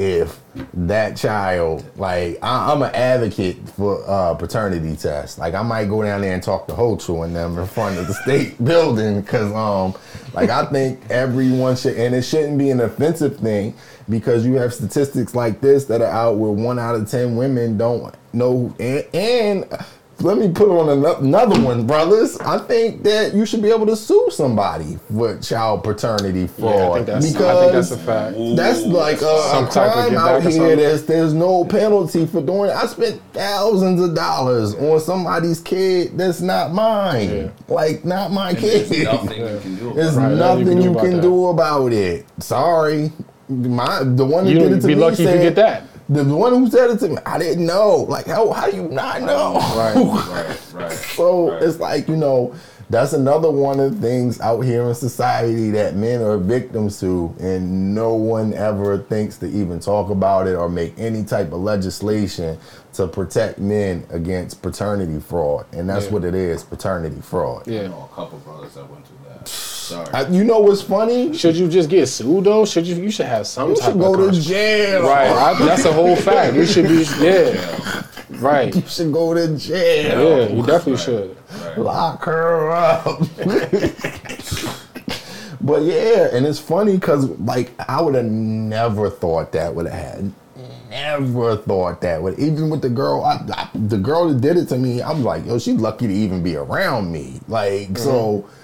if 0.00 0.40
that 0.72 1.14
child 1.14 1.84
like 1.96 2.38
I, 2.42 2.72
i'm 2.72 2.80
an 2.80 2.94
advocate 2.94 3.56
for 3.68 4.02
uh, 4.08 4.32
paternity 4.32 4.96
tests. 4.96 5.38
Like 5.38 5.52
i 5.52 5.62
might 5.62 5.90
go 5.90 6.02
down 6.02 6.22
there 6.22 6.32
and 6.32 6.42
talk 6.42 6.66
to 6.68 6.72
Hochul 6.72 7.26
and 7.26 7.36
them 7.36 7.58
in 7.58 7.66
front 7.66 7.98
of 7.98 8.06
the 8.06 8.14
state 8.14 8.62
building 8.64 9.20
because 9.20 9.52
um 9.52 9.94
like 10.32 10.48
i 10.48 10.64
think 10.64 11.02
everyone 11.10 11.76
should 11.76 11.98
and 11.98 12.14
it 12.14 12.22
shouldn't 12.22 12.56
be 12.56 12.70
an 12.70 12.80
offensive 12.80 13.38
thing 13.38 13.74
because 14.08 14.46
you 14.46 14.54
have 14.54 14.72
statistics 14.72 15.34
like 15.34 15.60
this 15.60 15.84
that 15.84 16.00
are 16.00 16.06
out 16.10 16.38
where 16.38 16.50
one 16.50 16.78
out 16.78 16.94
of 16.94 17.08
ten 17.08 17.36
women 17.36 17.76
don't 17.76 18.14
know 18.32 18.74
and, 18.80 19.04
and 19.14 19.84
let 20.22 20.36
me 20.38 20.50
put 20.50 20.68
on 20.68 20.88
another 21.24 21.60
one, 21.60 21.86
brothers. 21.86 22.38
I 22.38 22.58
think 22.58 23.02
that 23.04 23.32
you 23.34 23.46
should 23.46 23.62
be 23.62 23.70
able 23.70 23.86
to 23.86 23.96
sue 23.96 24.28
somebody 24.30 24.98
for 25.12 25.38
child 25.38 25.82
paternity 25.84 26.46
fraud 26.46 26.74
Yeah, 26.74 26.90
I 26.90 26.94
think 26.94 27.06
that's, 27.06 27.32
because 27.32 27.46
I 27.56 27.60
think 27.60 27.72
that's 27.72 27.90
a 27.90 27.98
fact. 27.98 28.36
that's 28.56 28.82
like 28.86 29.16
a, 29.22 29.42
Some 29.50 29.64
a 29.66 29.70
type 29.70 29.96
of 29.96 30.04
crime 30.12 30.16
out 30.16 30.42
here. 30.42 30.50
something. 30.52 30.76
There's 30.76 31.06
there's 31.06 31.32
no 31.34 31.64
penalty 31.64 32.26
for 32.26 32.42
doing. 32.42 32.70
it. 32.70 32.76
I 32.76 32.86
spent 32.86 33.20
thousands 33.32 34.00
of 34.00 34.14
dollars 34.14 34.74
on 34.74 35.00
somebody's 35.00 35.60
kid 35.60 36.16
that's 36.18 36.40
not 36.40 36.72
mine. 36.72 37.30
Yeah. 37.30 37.50
Like 37.68 38.04
not 38.04 38.30
my 38.32 38.52
There's 38.52 38.88
kid. 38.88 39.04
nothing 39.04 39.38
you 39.40 39.58
can 39.60 39.76
do. 39.78 39.92
There's 39.94 40.16
Right, 40.16 40.32
nothing 40.36 40.82
you 40.82 40.90
about 40.90 41.02
can 41.02 41.12
that. 41.16 41.22
do 41.22 41.46
about 41.46 41.92
it. 41.92 42.26
Sorry. 42.42 43.12
My 43.48 44.04
the 44.04 44.24
one 44.24 44.44
who 44.44 44.52
You 44.52 44.58
did 44.60 44.72
it 44.72 44.80
to 44.82 44.86
be 44.86 44.94
me 44.94 45.00
lucky 45.00 45.24
if 45.24 45.34
you 45.34 45.40
get 45.42 45.54
that. 45.56 45.84
The 46.10 46.24
one 46.24 46.52
who 46.52 46.68
said 46.68 46.90
it 46.90 46.98
to 47.00 47.08
me, 47.08 47.16
I 47.24 47.38
didn't 47.38 47.64
know. 47.64 47.98
Like 48.08 48.26
how 48.26 48.50
how 48.52 48.68
do 48.68 48.76
you 48.76 48.88
not 48.88 49.22
know? 49.22 49.54
Right. 49.54 49.94
Right, 49.94 50.60
right. 50.74 50.92
So 50.92 51.52
right. 51.52 51.62
it's 51.62 51.78
like, 51.78 52.08
you 52.08 52.16
know, 52.16 52.52
that's 52.90 53.12
another 53.12 53.48
one 53.48 53.78
of 53.78 53.94
the 53.94 54.08
things 54.08 54.40
out 54.40 54.62
here 54.62 54.82
in 54.88 54.94
society 54.96 55.70
that 55.70 55.94
men 55.94 56.20
are 56.20 56.36
victims 56.38 56.98
to, 56.98 57.32
and 57.38 57.94
no 57.94 58.14
one 58.14 58.52
ever 58.54 58.98
thinks 58.98 59.36
to 59.38 59.46
even 59.46 59.78
talk 59.78 60.10
about 60.10 60.48
it 60.48 60.56
or 60.56 60.68
make 60.68 60.98
any 60.98 61.22
type 61.22 61.52
of 61.52 61.60
legislation 61.60 62.58
to 62.94 63.06
protect 63.06 63.60
men 63.60 64.04
against 64.10 64.60
paternity 64.62 65.20
fraud. 65.20 65.64
And 65.72 65.88
that's 65.88 66.06
Yeah. 66.06 66.10
what 66.12 66.24
it 66.24 66.34
is 66.34 66.64
paternity 66.64 67.20
fraud. 67.20 67.68
I 67.68 67.70
Yeah. 67.70 67.86
know 67.86 68.08
a 68.10 68.14
couple 68.16 68.38
brothers 68.38 68.74
that 68.74 68.90
went 68.90 69.06
through 69.06 69.18
that. 69.18 69.19
Sorry. 69.90 70.08
I- 70.14 70.28
you 70.28 70.44
know 70.44 70.60
what's 70.60 70.80
funny? 70.82 71.36
Should 71.36 71.56
you 71.56 71.68
just 71.68 71.88
get 71.90 72.06
sued 72.06 72.44
though? 72.44 72.64
Should 72.64 72.86
you? 72.86 72.96
You 72.96 73.10
should 73.10 73.26
have 73.26 73.46
some 73.46 73.70
You 73.70 73.76
type 73.76 73.84
should 73.86 73.94
of 73.96 74.00
go 74.00 74.16
to 74.16 74.22
conscience. 74.24 74.46
jail. 74.46 75.02
Right. 75.02 75.28
I, 75.30 75.54
that's 75.64 75.84
a 75.84 75.92
whole 75.92 76.16
fact. 76.16 76.54
You 76.56 76.64
should 76.66 76.88
be. 76.88 77.04
Yeah. 77.20 78.02
Right. 78.38 78.74
You 78.74 78.82
should 78.86 79.12
go 79.12 79.34
to 79.34 79.56
jail. 79.56 80.48
Yeah. 80.48 80.54
You 80.56 80.62
definitely 80.64 80.92
Right. 80.94 81.02
should. 81.02 81.36
Right. 81.66 81.78
lock 81.78 82.24
her 82.24 82.70
up. 82.70 83.04
but 85.60 85.82
yeah, 85.82 86.28
and 86.32 86.46
it's 86.46 86.58
funny 86.58 86.94
because 86.94 87.26
like 87.40 87.70
I 87.88 88.00
would 88.00 88.14
have 88.14 88.24
never 88.24 89.10
thought 89.10 89.52
that 89.52 89.74
would 89.74 89.86
have 89.86 89.94
had. 90.14 90.32
Never 90.88 91.56
thought 91.56 92.00
that 92.00 92.20
would 92.22 92.38
even 92.38 92.70
with 92.70 92.82
the 92.82 92.88
girl. 92.88 93.22
I, 93.22 93.44
I, 93.52 93.68
the 93.74 93.98
girl 93.98 94.28
that 94.28 94.40
did 94.40 94.56
it 94.56 94.68
to 94.70 94.78
me, 94.78 95.02
I'm 95.02 95.22
like, 95.22 95.44
yo, 95.46 95.58
she's 95.58 95.76
lucky 95.76 96.06
to 96.08 96.12
even 96.12 96.42
be 96.42 96.56
around 96.56 97.12
me. 97.12 97.40
Like 97.48 97.96
so. 97.98 98.38
Mm-hmm. 98.48 98.56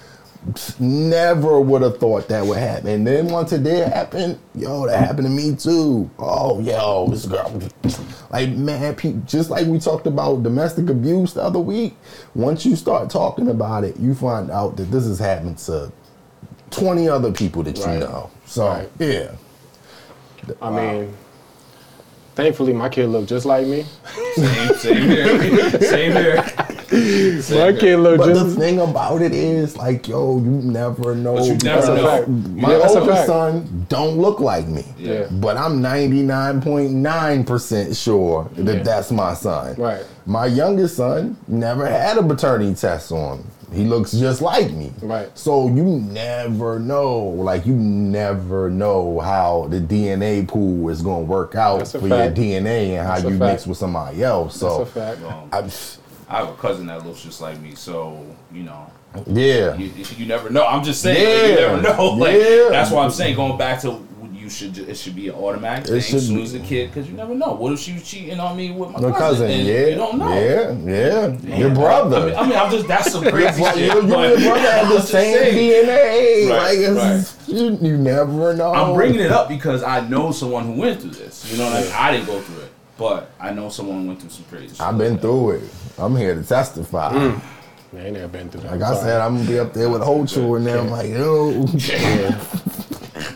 Never 0.79 1.59
would 1.59 1.81
have 1.81 1.97
thought 1.97 2.27
that 2.29 2.45
would 2.45 2.57
happen. 2.57 2.87
And 2.87 3.05
then 3.07 3.27
once 3.27 3.51
it 3.51 3.63
did 3.63 3.87
happen, 3.91 4.39
yo, 4.55 4.85
that 4.87 4.97
happened 4.99 5.27
to 5.27 5.29
me 5.29 5.55
too. 5.55 6.09
Oh, 6.17 6.59
yo, 6.61 7.07
this 7.09 7.25
girl, 7.25 7.59
like 8.31 8.49
man, 8.51 8.95
pe- 8.95 9.15
just 9.25 9.49
like 9.49 9.65
we 9.67 9.79
talked 9.79 10.07
about 10.07 10.43
domestic 10.43 10.89
abuse 10.89 11.33
the 11.33 11.41
other 11.43 11.59
week. 11.59 11.95
Once 12.35 12.65
you 12.65 12.75
start 12.75 13.09
talking 13.09 13.49
about 13.49 13.83
it, 13.83 13.97
you 13.99 14.13
find 14.15 14.49
out 14.51 14.77
that 14.77 14.85
this 14.91 15.05
has 15.05 15.19
happened 15.19 15.57
to 15.59 15.91
twenty 16.69 17.09
other 17.09 17.31
people 17.31 17.63
that 17.63 17.77
you 17.77 17.83
Right. 17.85 17.99
know. 17.99 18.29
So 18.45 18.67
Right. 18.67 18.89
yeah, 18.99 19.31
I 20.61 20.69
mean, 20.69 21.13
thankfully 22.35 22.73
my 22.73 22.89
kid 22.89 23.07
looked 23.07 23.27
just 23.29 23.45
like 23.45 23.67
me. 23.67 23.85
Same, 24.35 24.75
same 24.75 25.09
here. 25.09 25.71
Same 25.81 26.11
here. 26.13 26.45
My 26.91 27.73
kid 27.73 27.97
looked 27.97 28.19
but 28.19 28.33
the 28.33 28.45
thing 28.55 28.79
about 28.79 29.21
it 29.21 29.33
is, 29.33 29.75
like, 29.75 30.07
yo, 30.07 30.37
you 30.37 30.45
never 30.49 31.13
know. 31.15 31.35
But 31.35 31.43
you 31.45 31.57
never 31.57 31.81
because 31.81 31.87
know. 31.89 31.95
That's 31.95 31.99
a 32.03 32.17
fact. 32.17 32.27
My 32.29 32.71
Yeah, 32.71 32.77
that's 32.77 32.95
oldest 32.95 33.17
fact. 33.17 33.27
son 33.27 33.85
don't 33.89 34.17
look 34.17 34.39
like 34.39 34.67
me. 34.67 34.85
Yeah. 34.97 35.25
But 35.31 35.57
I'm 35.57 35.81
99.9% 35.81 38.03
sure 38.03 38.49
that 38.55 38.77
Yeah. 38.77 38.83
that's 38.83 39.11
my 39.11 39.33
son. 39.33 39.75
Right. 39.77 40.03
My 40.25 40.45
youngest 40.45 40.95
son 40.97 41.35
never 41.47 41.85
had 41.87 42.17
a 42.17 42.23
paternity 42.23 42.73
test 42.75 43.11
on 43.11 43.39
him. 43.39 43.43
He 43.73 43.83
looks 43.83 44.13
just 44.13 44.41
like 44.41 44.71
me. 44.71 44.93
Right. 45.01 45.29
So 45.37 45.67
you 45.67 45.83
never 45.83 46.79
know. 46.79 47.17
Like 47.19 47.65
you 47.65 47.73
never 47.75 48.69
know 48.69 49.19
how 49.19 49.67
the 49.69 49.81
DNA 49.81 50.47
pool 50.47 50.87
is 50.87 51.01
gonna 51.01 51.23
work 51.25 51.55
out 51.55 51.85
for 51.85 51.99
fact. 51.99 52.37
your 52.37 52.41
DNA 52.61 52.97
and 52.97 53.05
how 53.05 53.15
That's 53.15 53.25
you 53.25 53.31
mix 53.31 53.67
with 53.67 53.77
somebody 53.77 54.23
else. 54.23 54.55
So 54.55 54.85
That's 54.85 54.89
a 54.89 54.93
fact. 54.93 55.19
I'm, 55.51 55.69
I 56.29 56.37
have 56.39 56.49
a 56.49 56.55
cousin 56.55 56.87
that 56.87 57.05
looks 57.05 57.21
just 57.21 57.39
like 57.41 57.59
me, 57.61 57.75
so 57.75 58.25
you 58.51 58.63
know, 58.63 58.91
yeah. 59.27 59.75
you, 59.75 59.91
you 60.17 60.25
never 60.25 60.49
know. 60.49 60.65
I'm 60.65 60.83
just 60.83 61.01
saying, 61.01 61.51
like, 61.51 61.59
you 61.59 61.67
never 61.67 61.81
know. 61.97 62.11
Like 62.17 62.33
Yeah. 62.33 62.67
that's 62.69 62.91
why 62.91 63.03
I'm 63.05 63.11
saying, 63.11 63.35
going 63.35 63.57
back 63.57 63.81
to 63.81 64.05
you 64.33 64.49
should 64.49 64.77
it 64.77 64.95
should 64.95 65.15
be 65.15 65.27
an 65.27 65.35
automatic 65.35 65.85
It 65.85 65.89
thing. 65.91 66.01
should 66.01 66.15
As 66.15 66.27
soon 66.27 66.41
as 66.41 66.53
a 66.53 66.59
kid, 66.59 66.89
because 66.89 67.09
you 67.09 67.15
never 67.17 67.33
know. 67.35 67.53
What 67.53 67.73
if 67.73 67.79
she 67.79 67.93
was 67.93 68.03
cheating 68.09 68.39
on 68.39 68.55
me 68.55 68.71
with 68.71 68.91
my 68.91 68.99
cousin? 68.99 69.13
cousin, 69.13 69.49
yeah, 69.51 69.85
you 69.87 69.95
don't 69.95 70.17
know. 70.17 70.33
yeah, 70.33 70.71
yeah, 71.43 71.57
your 71.57 71.71
I 71.71 71.73
brother. 71.73 72.25
mean, 72.27 72.35
I 72.35 72.43
mean, 72.47 72.57
I'm 72.57 72.71
just 72.71 72.87
that's 72.87 73.11
some 73.11 73.23
crazy 73.29 73.61
shit. 73.63 73.77
you, 73.77 73.91
and 73.99 74.07
your 74.09 74.37
brother 74.39 74.71
have 74.71 74.89
the 74.89 75.01
same. 75.01 75.53
DNA. 75.53 76.49
Right, 76.49 76.89
like 76.89 77.17
it's, 77.19 77.47
you, 77.49 77.77
you 77.81 77.97
never 77.97 78.53
know. 78.53 78.73
I'm 78.73 78.93
bringing 78.95 79.19
it 79.21 79.31
up 79.31 79.49
because 79.49 79.81
I 79.83 80.07
know 80.07 80.31
someone 80.31 80.65
who 80.65 80.73
went 80.81 81.01
through 81.01 81.11
this. 81.11 81.49
You 81.51 81.57
know 81.57 81.65
what 81.65 81.73
I 81.77 81.81
mean? 81.83 81.91
I 81.93 82.11
didn't 82.11 82.27
go 82.27 82.39
through 82.41 82.63
it, 82.63 82.71
but 82.97 83.31
I 83.39 83.51
know 83.51 83.67
someone 83.69 84.07
went 84.07 84.21
through 84.21 84.29
some 84.29 84.45
crazy. 84.45 84.75
I've 84.79 84.95
like 84.95 84.97
been 84.97 85.13
that. 85.13 85.21
through 85.21 85.51
it. 85.51 85.63
I'm 85.99 86.15
here 86.15 86.35
to 86.35 86.43
testify. 86.43 87.13
Man, 87.13 87.41
I 87.95 87.99
ain't 87.99 88.13
never 88.13 88.27
been 88.27 88.49
through 88.49 88.61
that. 88.61 88.79
Like 88.79 88.81
I'm 88.81 88.97
I 88.97 88.99
said, 88.99 89.21
I'm 89.21 89.37
gonna 89.37 89.49
be 89.49 89.59
up 89.59 89.73
there 89.73 89.89
with 89.89 90.01
Hochul 90.01 90.57
and 90.57 90.65
them. 90.65 90.89
Like, 90.89 91.09
yo, 91.09 91.65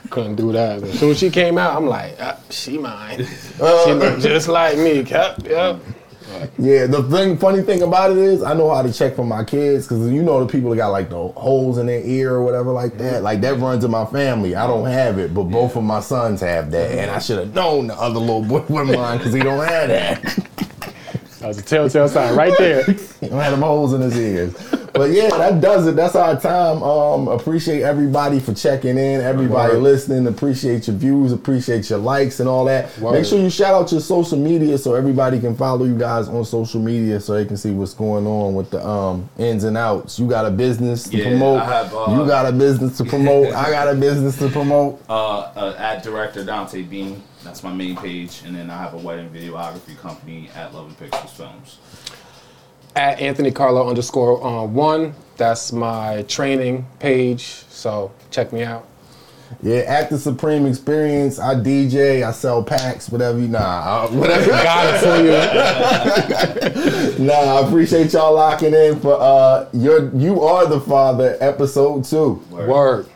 couldn't 0.10 0.36
do 0.36 0.52
that. 0.52 0.84
As 0.84 1.00
soon 1.00 1.12
as 1.12 1.20
she 1.20 1.30
came 1.30 1.58
out, 1.58 1.76
I'm 1.76 1.88
like, 1.88 2.18
ah, 2.20 2.38
she 2.50 2.78
mine. 2.78 3.26
Uh, 3.60 3.86
she 3.86 3.94
looked 3.94 4.22
just 4.22 4.48
like 4.48 4.78
me. 4.78 5.02
Yep, 5.02 5.48
yep. 5.48 5.80
yeah. 6.60 6.86
The 6.86 7.04
thing, 7.04 7.38
funny 7.38 7.62
thing 7.62 7.82
about 7.82 8.12
it 8.12 8.18
is, 8.18 8.44
I 8.44 8.54
know 8.54 8.74
how 8.74 8.82
to 8.82 8.92
check 8.92 9.16
for 9.16 9.26
my 9.26 9.44
kids 9.44 9.88
because 9.88 10.12
you 10.12 10.22
know 10.22 10.44
the 10.44 10.52
people 10.52 10.72
that 10.72 10.78
got 10.78 10.90
like 10.90 11.10
the 11.10 11.30
holes 11.30 11.78
in 11.78 11.86
their 11.88 12.02
ear 12.04 12.36
or 12.36 12.44
whatever 12.44 12.72
like 12.72 12.98
that. 12.98 13.24
Like 13.24 13.42
that 13.42 13.58
runs 13.60 13.84
in 13.84 13.92
my 13.92 14.06
family. 14.06 14.56
I 14.56 14.68
don't 14.68 14.88
have 14.88 15.18
it, 15.18 15.34
but 15.34 15.44
both 15.46 15.76
of 15.76 15.84
my 15.84 16.02
sons 16.02 16.42
have 16.42 16.72
that, 16.72 16.92
and 16.92 17.10
I 17.10 17.20
should 17.20 17.40
have 17.40 17.56
known 17.56 17.88
the 17.88 17.96
other 17.96 18.20
little 18.20 18.44
boy 18.44 18.66
with 18.68 18.96
mine 18.96 19.18
because 19.18 19.34
he 19.34 19.40
don't 19.40 19.66
have 19.66 19.88
that. 19.88 20.68
That 21.42 21.48
was 21.48 21.58
a 21.58 21.64
telltale 21.64 22.08
sign 22.08 22.36
right 22.36 22.54
there. 22.58 22.84
He 23.22 23.28
don't 23.30 23.38
them 23.38 23.62
holes 23.62 23.94
in 23.94 24.02
his 24.02 24.18
ears. 24.18 24.54
But 24.94 25.12
yeah, 25.12 25.30
that 25.30 25.62
does 25.62 25.86
it. 25.86 25.96
That's 25.96 26.16
our 26.16 26.40
time. 26.40 26.82
Um, 26.82 27.28
appreciate 27.28 27.84
everybody 27.84 28.40
for 28.40 28.54
checking 28.56 28.98
in, 28.98 29.22
everybody 29.22 29.74
Word. 29.74 29.84
listening. 29.84 30.26
Appreciate 30.26 30.88
your 30.88 30.96
views, 30.96 31.32
appreciate 31.32 31.88
your 31.90 32.00
likes 32.00 32.40
and 32.40 32.50
all 32.50 32.66
that. 32.66 32.98
Word. 32.98 33.14
Make 33.14 33.26
sure 33.26 33.40
you 33.40 33.52
shout 33.52 33.76
out 33.76 33.92
your 33.92 34.02
social 34.02 34.40
media 34.40 34.76
so 34.78 34.96
everybody 34.96 35.40
can 35.40 35.56
follow 35.56 35.86
you 35.86 35.96
guys 35.98 36.28
on 36.30 36.44
social 36.46 36.82
media 36.82 37.20
so 37.20 37.34
they 37.34 37.46
can 37.46 37.58
see 37.58 37.72
what's 37.72 37.94
going 37.94 38.26
on 38.26 38.56
with 38.56 38.72
the 38.72 38.84
um 38.86 39.30
ins 39.38 39.64
and 39.66 39.78
outs. 39.78 40.18
You 40.20 40.28
got 40.28 40.46
a 40.48 40.52
business 40.52 41.04
to 41.10 41.18
Yeah, 41.18 41.24
promote. 41.30 41.62
I 41.62 41.66
have, 41.66 41.94
uh, 41.94 42.06
you 42.10 42.26
got 42.26 42.48
a 42.48 42.52
business 42.52 42.98
to 42.98 43.06
promote. 43.06 43.54
I 43.54 43.70
got 43.70 43.88
a 43.88 43.96
business 43.96 44.38
to 44.40 44.50
promote. 44.50 45.00
uh, 45.10 45.40
uh, 45.40 45.76
at 45.78 46.02
director 46.04 46.44
Dante 46.44 46.82
Bean. 46.82 47.22
That's 47.44 47.64
my 47.64 47.74
main 47.74 47.96
page, 47.96 48.44
and 48.46 48.56
then 48.56 48.70
I 48.70 48.78
have 48.78 48.94
a 48.94 48.98
wedding 48.98 49.30
videography 49.30 49.98
company 49.98 50.50
at 50.56 50.74
Loving 50.74 50.96
Pictures 50.96 51.32
Films. 51.32 51.80
At 52.96 53.20
Anthony 53.20 53.52
Carlo 53.52 53.90
underscore 53.90 54.44
uh, 54.46 54.66
one. 54.66 55.16
That's 55.38 55.72
my 55.72 56.24
training 56.24 56.86
page. 57.00 57.46
So 57.70 58.12
check 58.30 58.54
me 58.54 58.64
out. 58.64 58.88
Yeah, 59.62 59.80
at 59.80 60.10
the 60.10 60.18
Supreme 60.18 60.66
Experience, 60.66 61.40
I 61.40 61.56
DJ, 61.56 62.24
I 62.24 62.32
sell 62.32 62.64
packs, 62.64 63.10
whatever 63.10 63.38
you 63.40 63.48
nah, 63.48 64.06
uh, 64.06 64.08
whatever. 64.10 64.48
Got 64.50 64.96
it 64.96 65.02
for 65.02 66.78
you. 66.78 67.22
Nah, 67.26 67.34
I 67.34 67.68
appreciate 67.68 68.14
y'all 68.14 68.34
locking 68.34 68.74
in 68.74 69.00
for 69.00 69.16
uh 69.20 69.70
your 69.74 70.10
You 70.16 70.42
Are 70.42 70.66
the 70.66 70.80
Father 70.80 71.38
episode 71.40 72.04
two. 72.04 72.44
Word. 72.50 73.08